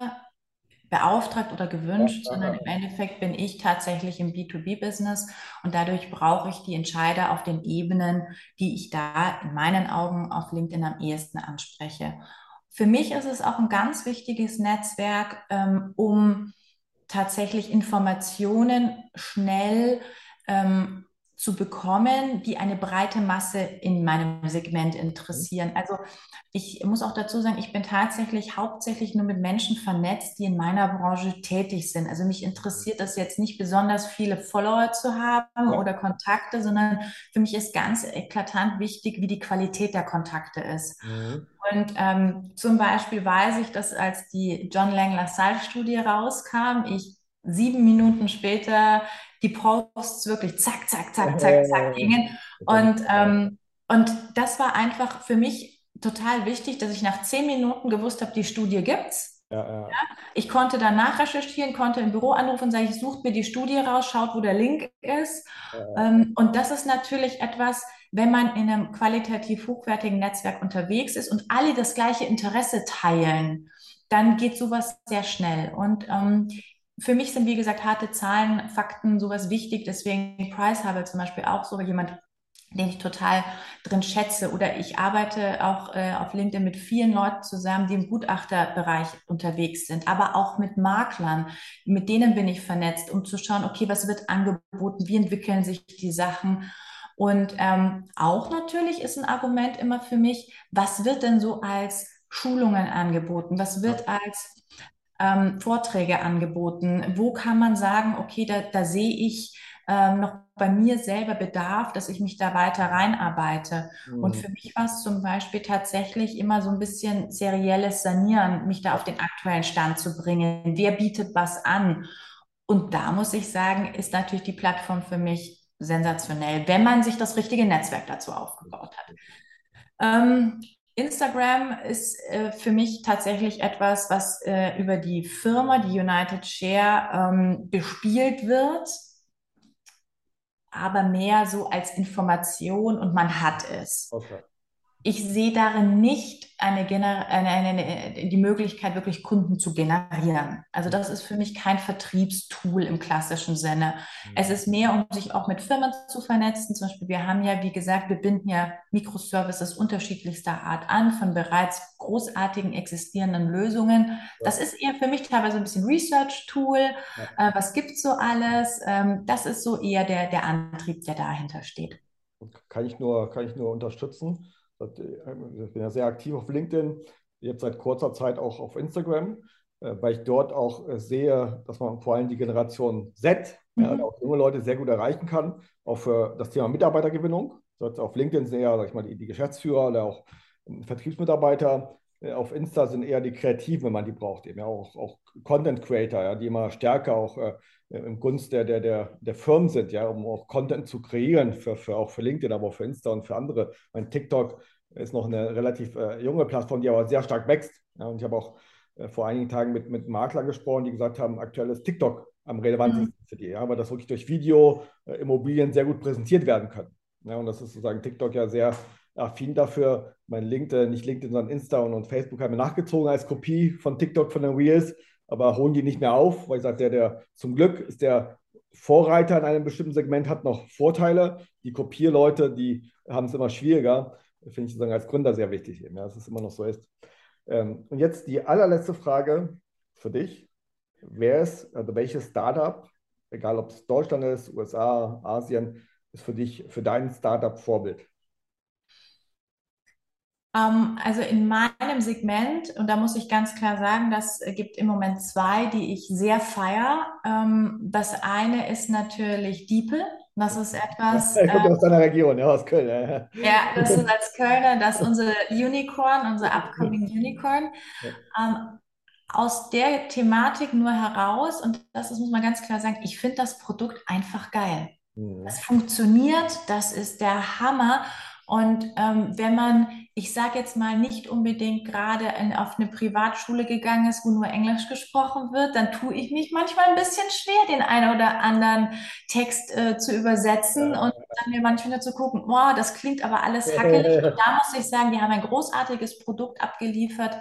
beauftragt 0.92 1.54
oder 1.54 1.66
gewünscht, 1.66 2.26
ja, 2.26 2.32
sondern 2.32 2.54
im 2.54 2.66
Endeffekt 2.66 3.18
bin 3.18 3.32
ich 3.32 3.56
tatsächlich 3.56 4.20
im 4.20 4.34
B2B-Business 4.34 5.26
und 5.62 5.74
dadurch 5.74 6.10
brauche 6.10 6.50
ich 6.50 6.58
die 6.64 6.74
Entscheider 6.74 7.32
auf 7.32 7.42
den 7.42 7.64
Ebenen, 7.64 8.26
die 8.60 8.74
ich 8.74 8.90
da 8.90 9.40
in 9.42 9.54
meinen 9.54 9.88
Augen 9.88 10.30
auf 10.30 10.52
LinkedIn 10.52 10.84
am 10.84 11.00
ehesten 11.00 11.38
anspreche. 11.38 12.20
Für 12.68 12.84
mich 12.84 13.10
ist 13.12 13.24
es 13.24 13.40
auch 13.40 13.58
ein 13.58 13.70
ganz 13.70 14.04
wichtiges 14.04 14.58
Netzwerk, 14.58 15.42
ähm, 15.48 15.94
um 15.96 16.52
tatsächlich 17.08 17.72
Informationen 17.72 19.02
schnell 19.14 19.98
ähm, 20.46 21.06
zu 21.42 21.56
bekommen, 21.56 22.44
die 22.44 22.56
eine 22.56 22.76
breite 22.76 23.18
Masse 23.18 23.58
in 23.58 24.04
meinem 24.04 24.48
Segment 24.48 24.94
interessieren. 24.94 25.70
Mhm. 25.70 25.76
Also 25.76 25.94
ich 26.52 26.84
muss 26.84 27.02
auch 27.02 27.14
dazu 27.14 27.40
sagen, 27.40 27.58
ich 27.58 27.72
bin 27.72 27.82
tatsächlich 27.82 28.56
hauptsächlich 28.56 29.16
nur 29.16 29.24
mit 29.24 29.40
Menschen 29.40 29.74
vernetzt, 29.74 30.38
die 30.38 30.44
in 30.44 30.56
meiner 30.56 30.86
Branche 30.86 31.40
tätig 31.40 31.90
sind. 31.90 32.08
Also 32.08 32.22
mich 32.24 32.44
interessiert 32.44 33.00
das 33.00 33.16
jetzt 33.16 33.40
nicht 33.40 33.58
besonders 33.58 34.06
viele 34.06 34.36
Follower 34.36 34.92
zu 34.92 35.14
haben 35.14 35.72
oder 35.72 35.94
Kontakte, 35.94 36.62
sondern 36.62 37.00
für 37.32 37.40
mich 37.40 37.56
ist 37.56 37.74
ganz 37.74 38.04
eklatant 38.04 38.78
wichtig, 38.78 39.20
wie 39.20 39.26
die 39.26 39.40
Qualität 39.40 39.94
der 39.94 40.04
Kontakte 40.04 40.60
ist. 40.60 41.02
Mhm. 41.02 41.48
Und 41.72 41.94
ähm, 41.96 42.52
zum 42.54 42.78
Beispiel 42.78 43.24
weiß 43.24 43.58
ich, 43.58 43.72
dass 43.72 43.92
als 43.92 44.28
die 44.28 44.70
John 44.72 44.92
Lang 44.92 45.16
LaSalle 45.16 45.58
Studie 45.58 45.96
rauskam, 45.96 46.84
ich 46.86 47.16
sieben 47.42 47.84
Minuten 47.84 48.28
später 48.28 49.02
die 49.42 49.48
Posts 49.50 50.26
wirklich 50.26 50.58
zack, 50.58 50.88
zack, 50.88 51.14
zack, 51.14 51.40
zack, 51.40 51.64
zack 51.66 51.94
gingen. 51.94 52.28
Und 52.64 53.02
ähm, 53.08 53.58
Und 53.88 54.10
das 54.34 54.58
war 54.58 54.74
einfach 54.74 55.22
für 55.22 55.36
mich 55.36 55.82
total 56.00 56.46
wichtig, 56.46 56.78
dass 56.78 56.90
ich 56.92 57.02
nach 57.02 57.22
zehn 57.22 57.46
Minuten 57.46 57.90
gewusst 57.90 58.22
habe, 58.22 58.32
die 58.32 58.44
Studie 58.44 58.82
gibt's. 58.82 59.42
Ja, 59.50 59.58
ja. 59.68 59.80
Ja, 59.90 59.96
ich 60.34 60.48
konnte 60.48 60.78
danach 60.78 61.18
recherchieren, 61.18 61.74
konnte 61.74 62.00
im 62.00 62.12
Büro 62.12 62.32
anrufen 62.32 62.64
und 62.64 62.70
sagen, 62.70 62.86
ich 62.88 62.98
suche 62.98 63.20
mir 63.24 63.32
die 63.32 63.44
Studie 63.44 63.76
raus, 63.78 64.06
schaut, 64.10 64.34
wo 64.34 64.40
der 64.40 64.54
Link 64.54 64.90
ist. 65.02 65.46
Ähm, 65.96 66.32
und 66.36 66.56
das 66.56 66.70
ist 66.70 66.86
natürlich 66.86 67.40
etwas, 67.42 67.82
wenn 68.10 68.30
man 68.30 68.56
in 68.56 68.70
einem 68.70 68.92
qualitativ 68.92 69.66
hochwertigen 69.68 70.18
Netzwerk 70.18 70.62
unterwegs 70.62 71.16
ist 71.16 71.30
und 71.30 71.44
alle 71.48 71.74
das 71.74 71.94
gleiche 71.94 72.24
Interesse 72.24 72.84
teilen, 72.86 73.70
dann 74.08 74.36
geht 74.38 74.56
sowas 74.56 74.98
sehr 75.06 75.22
schnell. 75.22 75.72
Und 75.74 76.06
ähm, 76.08 76.48
für 77.02 77.14
mich 77.14 77.32
sind, 77.32 77.46
wie 77.46 77.56
gesagt, 77.56 77.84
harte 77.84 78.12
Zahlen, 78.12 78.68
Fakten, 78.68 79.18
sowas 79.18 79.50
wichtig. 79.50 79.84
Deswegen 79.84 80.50
Price 80.50 80.84
habe 80.84 81.04
zum 81.04 81.18
Beispiel 81.18 81.44
auch 81.44 81.64
so 81.64 81.80
jemand, 81.80 82.16
den 82.70 82.88
ich 82.88 82.98
total 82.98 83.44
drin 83.82 84.02
schätze. 84.02 84.52
Oder 84.52 84.76
ich 84.76 84.98
arbeite 84.98 85.64
auch 85.64 85.94
äh, 85.96 86.14
auf 86.14 86.32
LinkedIn 86.32 86.62
mit 86.62 86.76
vielen 86.76 87.12
Leuten 87.12 87.42
zusammen, 87.42 87.88
die 87.88 87.94
im 87.94 88.08
Gutachterbereich 88.08 89.08
unterwegs 89.26 89.86
sind, 89.86 90.06
aber 90.06 90.36
auch 90.36 90.58
mit 90.58 90.76
Maklern. 90.76 91.48
Mit 91.84 92.08
denen 92.08 92.36
bin 92.36 92.46
ich 92.46 92.60
vernetzt, 92.60 93.10
um 93.10 93.24
zu 93.24 93.36
schauen, 93.36 93.64
okay, 93.64 93.88
was 93.88 94.06
wird 94.06 94.28
angeboten, 94.28 95.08
wie 95.08 95.16
entwickeln 95.16 95.64
sich 95.64 95.84
die 95.86 96.12
Sachen. 96.12 96.70
Und 97.16 97.56
ähm, 97.58 98.08
auch 98.14 98.50
natürlich 98.50 99.02
ist 99.02 99.18
ein 99.18 99.24
Argument 99.24 99.76
immer 99.76 100.00
für 100.00 100.16
mich, 100.16 100.54
was 100.70 101.04
wird 101.04 101.22
denn 101.22 101.40
so 101.40 101.60
als 101.62 102.08
Schulungen 102.28 102.86
angeboten? 102.86 103.58
Was 103.58 103.82
wird 103.82 104.08
als 104.08 104.62
ähm, 105.22 105.60
Vorträge 105.60 106.20
angeboten? 106.20 107.14
Wo 107.16 107.32
kann 107.32 107.58
man 107.58 107.76
sagen, 107.76 108.16
okay, 108.18 108.44
da, 108.44 108.62
da 108.72 108.84
sehe 108.84 109.14
ich 109.14 109.58
ähm, 109.88 110.20
noch 110.20 110.34
bei 110.54 110.68
mir 110.68 110.98
selber 110.98 111.34
Bedarf, 111.34 111.92
dass 111.92 112.08
ich 112.08 112.20
mich 112.20 112.36
da 112.36 112.54
weiter 112.54 112.86
reinarbeite. 112.86 113.90
Mhm. 114.06 114.24
Und 114.24 114.36
für 114.36 114.50
mich 114.50 114.72
war 114.76 114.86
es 114.86 115.02
zum 115.02 115.22
Beispiel 115.22 115.60
tatsächlich 115.60 116.38
immer 116.38 116.62
so 116.62 116.70
ein 116.70 116.78
bisschen 116.78 117.30
serielles 117.30 118.02
Sanieren, 118.02 118.66
mich 118.66 118.82
da 118.82 118.94
auf 118.94 119.04
den 119.04 119.20
aktuellen 119.20 119.64
Stand 119.64 119.98
zu 119.98 120.16
bringen. 120.16 120.74
Wer 120.76 120.92
bietet 120.92 121.34
was 121.34 121.64
an? 121.64 122.06
Und 122.66 122.94
da 122.94 123.12
muss 123.12 123.32
ich 123.34 123.50
sagen, 123.50 123.94
ist 123.94 124.12
natürlich 124.12 124.44
die 124.44 124.52
Plattform 124.52 125.02
für 125.02 125.18
mich 125.18 125.60
sensationell, 125.78 126.66
wenn 126.68 126.84
man 126.84 127.02
sich 127.02 127.16
das 127.16 127.36
richtige 127.36 127.64
Netzwerk 127.64 128.06
dazu 128.06 128.32
aufgebaut 128.32 128.96
hat. 128.96 129.14
Ähm, 130.00 130.60
Instagram 130.94 131.78
ist 131.88 132.18
äh, 132.28 132.52
für 132.52 132.72
mich 132.72 133.02
tatsächlich 133.02 133.62
etwas, 133.62 134.10
was 134.10 134.42
äh, 134.42 134.78
über 134.78 134.96
die 134.98 135.24
Firma, 135.24 135.78
die 135.78 135.98
United 135.98 136.44
Share, 136.46 137.32
ähm, 137.32 137.70
bespielt 137.70 138.46
wird, 138.46 138.88
aber 140.70 141.04
mehr 141.04 141.46
so 141.46 141.68
als 141.68 141.96
Information 141.96 142.98
und 142.98 143.14
man 143.14 143.40
hat 143.40 143.68
es. 143.70 144.08
Okay 144.10 144.42
ich 145.02 145.24
sehe 145.24 145.52
darin 145.52 146.00
nicht 146.00 146.52
eine, 146.58 146.86
eine, 147.26 147.48
eine, 147.48 148.28
die 148.28 148.36
Möglichkeit, 148.36 148.94
wirklich 148.94 149.24
Kunden 149.24 149.58
zu 149.58 149.74
generieren. 149.74 150.64
Also 150.70 150.90
das 150.90 151.10
ist 151.10 151.22
für 151.22 151.36
mich 151.36 151.56
kein 151.56 151.78
Vertriebstool 151.78 152.84
im 152.84 153.00
klassischen 153.00 153.56
Sinne. 153.56 153.94
Mhm. 154.26 154.32
Es 154.36 154.48
ist 154.48 154.68
mehr, 154.68 154.92
um 154.92 155.06
sich 155.10 155.34
auch 155.34 155.48
mit 155.48 155.60
Firmen 155.60 155.92
zu 156.08 156.20
vernetzen. 156.20 156.76
Zum 156.76 156.86
Beispiel, 156.86 157.08
wir 157.08 157.26
haben 157.26 157.42
ja, 157.42 157.62
wie 157.62 157.72
gesagt, 157.72 158.10
wir 158.10 158.16
binden 158.16 158.48
ja 158.48 158.72
Microservices 158.92 159.74
unterschiedlichster 159.74 160.62
Art 160.62 160.88
an 160.88 161.12
von 161.12 161.34
bereits 161.34 161.96
großartigen 161.98 162.72
existierenden 162.72 163.48
Lösungen. 163.48 164.18
Das 164.40 164.60
ist 164.60 164.74
eher 164.74 164.94
für 164.94 165.08
mich 165.08 165.22
teilweise 165.22 165.56
ein 165.56 165.64
bisschen 165.64 165.84
Research-Tool. 165.84 166.78
Ja. 166.78 167.48
Äh, 167.48 167.54
was 167.54 167.72
gibt's 167.72 168.02
so 168.02 168.10
alles? 168.10 168.80
Ähm, 168.86 169.24
das 169.26 169.46
ist 169.46 169.64
so 169.64 169.80
eher 169.80 170.04
der, 170.04 170.30
der 170.30 170.44
Antrieb, 170.44 171.04
der 171.04 171.16
dahinter 171.16 171.62
steht. 171.64 171.98
Kann 172.68 172.86
ich 172.86 172.98
nur, 172.98 173.30
kann 173.30 173.46
ich 173.46 173.56
nur 173.56 173.70
unterstützen. 173.70 174.52
Ich 174.86 175.72
bin 175.72 175.82
ja 175.82 175.90
sehr 175.90 176.06
aktiv 176.06 176.34
auf 176.34 176.48
LinkedIn, 176.48 177.00
jetzt 177.40 177.60
seit 177.60 177.78
kurzer 177.78 178.12
Zeit 178.12 178.38
auch 178.38 178.60
auf 178.60 178.76
Instagram, 178.76 179.38
äh, 179.80 179.94
weil 180.00 180.14
ich 180.14 180.24
dort 180.24 180.52
auch 180.52 180.88
äh, 180.88 180.98
sehe, 180.98 181.62
dass 181.66 181.80
man 181.80 182.00
vor 182.00 182.16
allem 182.16 182.28
die 182.28 182.36
Generation 182.36 183.12
Z, 183.14 183.58
mhm. 183.74 183.84
ja, 183.84 184.04
auch 184.04 184.20
junge 184.20 184.36
Leute 184.36 184.62
sehr 184.62 184.76
gut 184.76 184.88
erreichen 184.88 185.26
kann, 185.26 185.60
auch 185.84 185.98
für 185.98 186.34
das 186.38 186.50
Thema 186.50 186.68
Mitarbeitergewinnung. 186.68 187.58
Auf 187.78 188.14
LinkedIn 188.14 188.46
sind 188.46 188.60
eher, 188.60 188.76
sag 188.76 188.88
ich 188.88 188.94
mal, 188.94 189.02
die, 189.02 189.16
die 189.16 189.26
Geschäftsführer 189.26 189.88
oder 189.88 190.04
auch 190.04 190.24
Vertriebsmitarbeiter. 190.86 191.98
Äh, 192.20 192.32
auf 192.32 192.54
Insta 192.54 192.86
sind 192.86 193.02
eher 193.02 193.20
die 193.20 193.32
Kreativen, 193.32 193.86
wenn 193.86 193.92
man 193.92 194.04
die 194.04 194.12
braucht, 194.12 194.46
eben 194.46 194.60
ja 194.60 194.66
auch, 194.66 194.96
auch 194.96 195.18
Content 195.44 195.82
Creator, 195.82 196.22
ja, 196.22 196.34
die 196.34 196.46
immer 196.46 196.70
stärker 196.70 197.16
auch 197.16 197.36
äh, 197.38 197.54
im 197.92 198.20
Gunst 198.20 198.52
der, 198.52 198.64
der, 198.64 198.80
der, 198.80 199.18
der 199.20 199.34
Firmen 199.34 199.68
sind, 199.68 199.92
ja, 199.92 200.08
um 200.08 200.26
auch 200.26 200.48
Content 200.48 200.88
zu 200.88 201.02
kreieren, 201.02 201.52
für, 201.52 201.76
für 201.76 201.96
auch 201.96 202.10
für 202.10 202.22
LinkedIn, 202.22 202.52
aber 202.52 202.68
auch 202.68 202.74
für 202.74 202.84
Insta 202.84 203.10
und 203.10 203.26
für 203.26 203.36
andere. 203.36 203.72
Mein 203.92 204.10
TikTok 204.10 204.62
ist 204.94 205.12
noch 205.12 205.26
eine 205.26 205.54
relativ 205.54 205.94
äh, 205.96 206.22
junge 206.22 206.46
Plattform, 206.46 206.80
die 206.80 206.88
aber 206.88 207.06
sehr 207.06 207.22
stark 207.22 207.46
wächst. 207.48 207.72
Ja, 207.98 208.06
und 208.06 208.16
ich 208.16 208.24
habe 208.24 208.36
auch 208.36 208.58
äh, 208.96 209.08
vor 209.08 209.26
einigen 209.26 209.48
Tagen 209.48 209.72
mit, 209.72 209.90
mit 209.90 210.08
Maklern 210.08 210.46
gesprochen, 210.46 210.84
die 210.84 210.92
gesagt 210.92 211.18
haben, 211.18 211.38
aktuell 211.38 211.70
ist 211.70 211.84
TikTok 211.84 212.26
am 212.44 212.60
relevantesten 212.60 213.14
mhm. 213.18 213.26
für 213.26 213.36
die, 213.36 213.48
ja, 213.48 213.68
weil 213.68 213.76
das 213.76 213.90
wirklich 213.90 214.06
durch 214.06 214.28
Video 214.28 214.82
äh, 215.04 215.16
Immobilien 215.16 215.72
sehr 215.72 215.84
gut 215.84 216.00
präsentiert 216.00 216.46
werden 216.46 216.68
können. 216.68 216.96
Ja, 217.24 217.36
und 217.36 217.46
das 217.46 217.56
ist 217.56 217.72
sozusagen 217.72 218.02
TikTok 218.02 218.34
ja 218.34 218.48
sehr 218.48 218.74
affin 219.14 219.54
dafür. 219.54 220.14
Mein 220.26 220.44
LinkedIn, 220.44 220.90
nicht 220.90 221.04
LinkedIn, 221.04 221.32
sondern 221.32 221.52
Insta 221.52 221.80
und, 221.80 221.92
und 221.92 222.06
Facebook 222.06 222.40
haben 222.40 222.52
mir 222.52 222.56
nachgezogen 222.56 223.08
als 223.08 223.26
Kopie 223.26 223.70
von 223.70 223.98
TikTok 223.98 224.32
von 224.32 224.42
den 224.42 224.54
Reels, 224.54 224.94
aber 225.32 225.56
holen 225.56 225.74
die 225.74 225.82
nicht 225.82 226.00
mehr 226.00 226.14
auf, 226.14 226.48
weil 226.48 226.58
ich 226.58 226.62
sage, 226.62 226.76
der, 226.76 226.90
der 226.90 227.22
zum 227.34 227.54
Glück 227.54 227.80
ist 227.80 228.02
der 228.02 228.38
Vorreiter 228.72 229.38
in 229.38 229.44
einem 229.44 229.64
bestimmten 229.64 229.92
Segment, 229.92 230.28
hat 230.28 230.44
noch 230.44 230.68
Vorteile. 230.68 231.38
Die 231.64 231.72
Kopierleute, 231.72 232.50
die 232.54 232.90
haben 233.08 233.26
es 233.26 233.34
immer 233.34 233.50
schwieriger 233.50 234.16
finde 234.50 234.66
ich 234.66 234.72
sozusagen 234.72 234.92
als 234.92 235.06
Gründer 235.06 235.34
sehr 235.34 235.50
wichtig, 235.50 235.84
eben, 235.84 235.96
ja, 235.96 236.04
dass 236.04 236.16
es 236.16 236.28
immer 236.28 236.40
noch 236.40 236.50
so 236.50 236.64
ist. 236.64 236.88
Ähm, 237.46 237.86
und 237.88 237.98
jetzt 237.98 238.26
die 238.26 238.44
allerletzte 238.44 238.94
Frage 238.94 239.56
für 239.94 240.10
dich. 240.10 240.48
Wer 241.00 241.42
ist, 241.42 241.74
also 241.74 241.94
welches 241.94 242.28
Startup, 242.28 242.88
egal 243.30 243.58
ob 243.58 243.70
es 243.70 243.86
Deutschland 243.86 244.24
ist, 244.24 244.52
USA, 244.52 245.20
Asien, 245.24 245.86
ist 246.12 246.22
für 246.22 246.34
dich, 246.34 246.64
für 246.68 246.82
dein 246.82 247.10
Startup 247.10 247.58
Vorbild? 247.58 248.08
Ähm, 250.54 250.98
also 251.02 251.22
in 251.22 251.48
meinem 251.48 252.00
Segment, 252.00 252.70
und 252.76 252.88
da 252.88 252.96
muss 252.96 253.16
ich 253.16 253.28
ganz 253.28 253.54
klar 253.54 253.78
sagen, 253.78 254.10
das 254.10 254.40
gibt 254.54 254.76
im 254.76 254.86
Moment 254.86 255.22
zwei, 255.22 255.66
die 255.66 255.92
ich 255.94 256.08
sehr 256.08 256.40
feiere. 256.40 257.06
Um, 257.24 257.32
ähm, 257.32 257.78
das 257.82 258.22
eine 258.22 258.70
ist 258.70 258.90
natürlich 258.90 259.66
Diepel. 259.66 260.04
Das 260.34 260.56
ist 260.56 260.74
etwas. 260.74 261.36
Ich 261.42 261.50
komme 261.50 261.68
äh, 261.68 261.72
aus 261.72 261.80
deiner 261.80 261.98
Region, 261.98 262.38
ja, 262.38 262.46
aus 262.46 262.64
Köln. 262.64 262.88
Ja, 262.88 263.28
ja 263.42 263.60
das 263.74 263.90
ist 263.90 264.10
als 264.10 264.32
Kölner, 264.36 264.78
das 264.78 265.00
ist 265.00 265.06
unser 265.06 265.32
Unicorn, 265.50 266.32
unser 266.32 266.54
upcoming 266.54 267.04
Unicorn. 267.04 267.70
Ja. 268.02 268.46
Ähm, 268.46 268.78
aus 269.32 269.70
der 269.70 270.08
Thematik 270.08 270.74
nur 270.74 270.92
heraus, 270.92 271.62
und 271.62 271.80
das 271.94 272.10
ist, 272.10 272.18
muss 272.18 272.30
man 272.30 272.42
ganz 272.42 272.62
klar 272.62 272.80
sagen, 272.80 272.98
ich 273.02 273.18
finde 273.18 273.36
das 273.36 273.58
Produkt 273.58 274.02
einfach 274.06 274.50
geil. 274.50 274.90
Mhm. 275.14 275.44
Das 275.44 275.60
funktioniert, 275.60 276.58
das 276.66 276.92
ist 276.92 277.20
der 277.20 277.60
Hammer. 277.60 278.04
Und 278.52 278.84
ähm, 278.98 279.32
wenn 279.38 279.54
man, 279.54 279.86
ich 280.12 280.34
sage 280.34 280.58
jetzt 280.58 280.76
mal, 280.76 280.98
nicht 280.98 281.26
unbedingt 281.26 281.86
gerade 281.86 282.26
in, 282.38 282.52
auf 282.52 282.78
eine 282.78 282.86
Privatschule 282.86 283.64
gegangen 283.64 284.10
ist, 284.10 284.26
wo 284.26 284.30
nur 284.30 284.44
Englisch 284.44 284.90
gesprochen 284.90 285.54
wird, 285.54 285.74
dann 285.74 285.90
tue 285.90 286.14
ich 286.14 286.30
mich 286.32 286.52
manchmal 286.52 286.84
ein 286.90 286.94
bisschen 286.94 287.24
schwer, 287.30 287.74
den 287.74 287.80
einen 287.80 288.14
oder 288.14 288.40
anderen 288.40 288.90
Text 289.28 289.74
äh, 289.74 289.96
zu 289.96 290.14
übersetzen 290.14 290.90
und 290.90 291.14
dann 291.14 291.50
mir 291.50 291.62
manchmal 291.62 292.02
zu 292.02 292.12
gucken, 292.12 292.46
boah, 292.46 292.74
das 292.76 292.92
klingt 292.92 293.24
aber 293.24 293.42
alles 293.42 293.74
hackelig. 293.74 294.22
Und 294.22 294.34
da 294.44 294.56
muss 294.58 294.78
ich 294.78 294.86
sagen, 294.86 295.12
die 295.12 295.20
haben 295.22 295.32
ein 295.32 295.40
großartiges 295.40 296.18
Produkt 296.18 296.60
abgeliefert. 296.60 297.38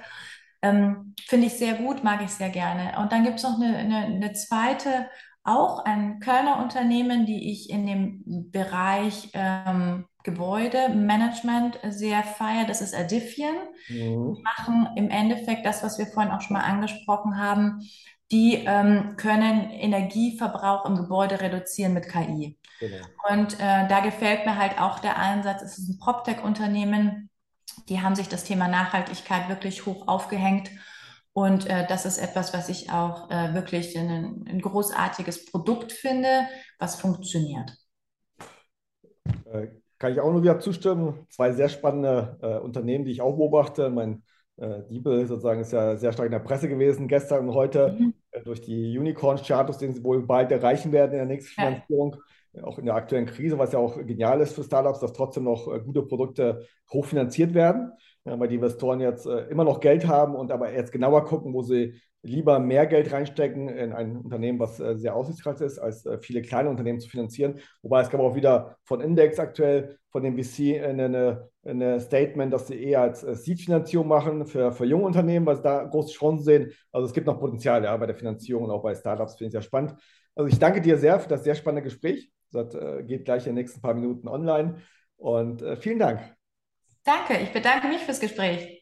Ähm, 0.62 1.14
Finde 1.28 1.48
ich 1.48 1.58
sehr 1.58 1.74
gut, 1.74 2.06
mag 2.06 2.24
ich 2.24 2.32
sehr 2.32 2.52
gerne. 2.52 2.98
Und 3.00 3.12
dann 3.12 3.26
gibt 3.26 3.40
es 3.40 3.44
noch 3.44 3.60
eine, 3.60 3.76
eine, 3.76 3.98
eine 4.06 4.32
zweite 4.32 5.08
auch 5.44 5.84
ein 5.86 6.20
Kölner 6.20 6.60
Unternehmen, 6.60 7.26
die 7.26 7.52
ich 7.52 7.70
in 7.70 7.88
dem 7.88 8.52
Bereich 8.52 9.32
ähm, 9.34 10.06
Gebäudemanagement 10.24 11.80
sehr 11.90 12.24
feiere. 12.24 12.66
Das 12.66 12.82
ist 12.82 12.96
Adiffian. 12.96 13.56
Mhm. 13.90 14.36
Die 14.36 14.42
machen 14.42 14.90
im 14.96 15.10
Endeffekt 15.10 15.66
das, 15.66 15.84
was 15.84 15.98
wir 15.98 16.08
vorhin 16.08 16.32
auch 16.32 16.42
schon 16.42 16.56
mal 16.56 16.64
angesprochen 16.64 17.38
haben. 17.38 17.82
Die 18.32 18.64
ähm, 18.66 19.16
können 19.18 19.70
Energieverbrauch 19.72 20.86
im 20.86 20.96
Gebäude 20.96 21.42
reduzieren 21.42 21.94
mit 21.94 22.08
KI. 22.08 22.58
Genau. 22.80 23.06
Und 23.30 23.60
äh, 23.60 23.88
da 23.88 24.00
gefällt 24.00 24.46
mir 24.46 24.58
halt 24.58 24.80
auch 24.80 25.00
der 25.00 25.18
Einsatz. 25.18 25.62
Es 25.62 25.78
ist 25.78 25.90
ein 25.90 26.00
PropTech-Unternehmen. 26.00 27.30
Die 27.90 28.02
haben 28.02 28.16
sich 28.16 28.30
das 28.30 28.44
Thema 28.44 28.68
Nachhaltigkeit 28.68 29.50
wirklich 29.50 29.86
hoch 29.86 30.08
aufgehängt 30.08 30.72
und 31.34 31.66
äh, 31.68 31.88
das 31.88 32.06
ist 32.06 32.18
etwas, 32.18 32.54
was 32.54 32.68
ich 32.68 32.92
auch 32.92 33.30
äh, 33.32 33.54
wirklich 33.54 33.98
ein, 33.98 34.46
ein, 34.48 34.62
großartiges 34.62 35.46
Produkt 35.46 35.94
finde, 35.94 36.48
was 36.78 37.00
funktioniert. 37.00 37.72
Äh, 40.02 40.04
kann 40.04 40.14
ich 40.14 40.20
auch 40.20 40.32
nur 40.32 40.42
wieder 40.42 40.60
zustimmen. 40.60 41.26
Zwei 41.30 41.52
sehr 41.54 41.70
spannende 41.70 42.38
äh, 42.42 42.58
Unternehmen, 42.58 43.06
die 43.06 43.12
ich 43.12 43.22
auch 43.22 43.36
beobachte. 43.36 43.90
Mein 43.90 44.24
äh, 44.58 44.84
Diebel 44.90 45.26
sozusagen 45.28 45.62
ist 45.62 45.72
ja 45.74 45.96
sehr 45.96 46.12
stark 46.12 46.26
in 46.26 46.32
der 46.32 46.40
Presse 46.40 46.68
gewesen 46.68 47.08
gestern 47.08 47.48
und 47.48 47.56
heute 47.56 47.96
mhm. 47.98 48.14
Äh, 48.32 48.44
durch 48.44 48.62
die 48.62 48.98
Unicorn-Status, 48.98 49.78
den 49.78 49.94
sie 49.94 50.04
wohl 50.04 50.26
bald 50.26 50.52
erreichen 50.52 50.92
werden 50.92 51.12
in 51.12 51.18
der 51.18 51.26
nächsten 51.26 51.54
Finanzierung. 51.54 52.16
auch 52.64 52.80
in 52.80 52.86
der 52.86 52.96
aktuellen 52.96 53.26
Krise, 53.26 53.58
was 53.58 53.74
ja 53.74 53.80
auch 53.80 53.98
genial 53.98 54.42
ist 54.42 54.56
für 54.56 54.64
Startups, 54.64 55.02
dass 55.02 55.14
trotzdem 55.14 55.44
noch 55.44 55.66
gute 55.84 56.02
Produkte 56.04 56.66
hochfinanziert 56.92 57.54
werden, 57.54 57.92
weil 58.24 58.48
die 58.48 58.56
Investoren 58.56 59.00
jetzt 59.00 59.26
immer 59.26 59.64
noch 59.64 59.80
Geld 59.80 60.08
haben 60.08 60.36
und 60.36 60.52
aber 60.52 60.72
jetzt 60.72 60.92
genauer 60.92 61.26
gucken, 61.26 61.54
wo 61.54 61.64
sie 61.64 62.00
lieber 62.24 62.60
mehr 62.60 62.86
Geld 62.86 63.12
reinstecken 63.12 63.68
in 63.70 63.94
ein 63.94 64.18
Unternehmen, 64.18 64.60
was 64.60 64.80
äh, 64.80 64.96
sehr 64.96 65.16
aussichtsreich 65.16 65.60
ist, 65.62 65.80
als 65.80 66.06
äh, 66.06 66.20
viele 66.20 66.42
kleine 66.42 66.70
Unternehmen 66.70 67.00
zu 67.00 67.10
finanzieren. 67.10 67.60
Wobei 67.82 68.02
es 68.02 68.10
gab 68.10 68.22
auch 68.22 68.36
wieder 68.36 68.78
von 68.84 69.02
Index 69.02 69.40
aktuell, 69.40 69.98
von 70.12 70.24
dem 70.24 70.38
VC, 70.38 70.84
eine, 70.84 71.50
eine 71.64 72.00
Statement, 72.00 72.54
dass 72.54 72.68
sie 72.68 72.82
eher 72.82 73.02
als 73.02 73.24
äh, 73.24 73.36
Seed-Finanzierung 73.36 74.08
machen 74.08 74.46
für, 74.46 74.72
für 74.72 74.86
junge 74.86 75.06
Unternehmen, 75.06 75.46
weil 75.46 75.56
sie 75.56 75.64
da 75.64 75.84
große 75.84 76.14
Chancen 76.14 76.44
sehen. 76.44 76.72
Also 76.92 77.08
es 77.08 77.14
gibt 77.14 77.28
noch 77.28 77.40
Potenzial 77.40 77.84
ja, 77.84 77.96
bei 77.98 78.06
der 78.06 78.16
Finanzierung 78.16 78.66
und 78.66 78.72
auch 78.72 78.84
bei 78.84 78.94
Startups, 78.94 79.36
finde 79.36 79.48
ich 79.48 79.52
sehr 79.54 79.62
spannend. 79.62 79.96
Also 80.36 80.48
ich 80.48 80.60
danke 80.60 80.82
dir 80.82 80.98
sehr 80.98 81.20
für 81.20 81.30
das 81.30 81.44
sehr 81.44 81.56
spannende 81.56 81.84
Gespräch. 81.84 82.32
Das 82.52 82.76
geht 83.08 83.24
gleich 83.24 83.48
in 83.48 83.52
den 83.52 83.56
nächsten 83.56 83.82
paar 83.82 83.94
Minuten 83.94 84.28
online. 84.28 84.76
Und 85.16 85.64
vielen 85.80 86.00
Dank. 86.00 86.41
Danke, 87.04 87.38
ich 87.38 87.52
bedanke 87.54 87.88
mich 87.88 88.02
fürs 88.02 88.20
Gespräch. 88.20 88.81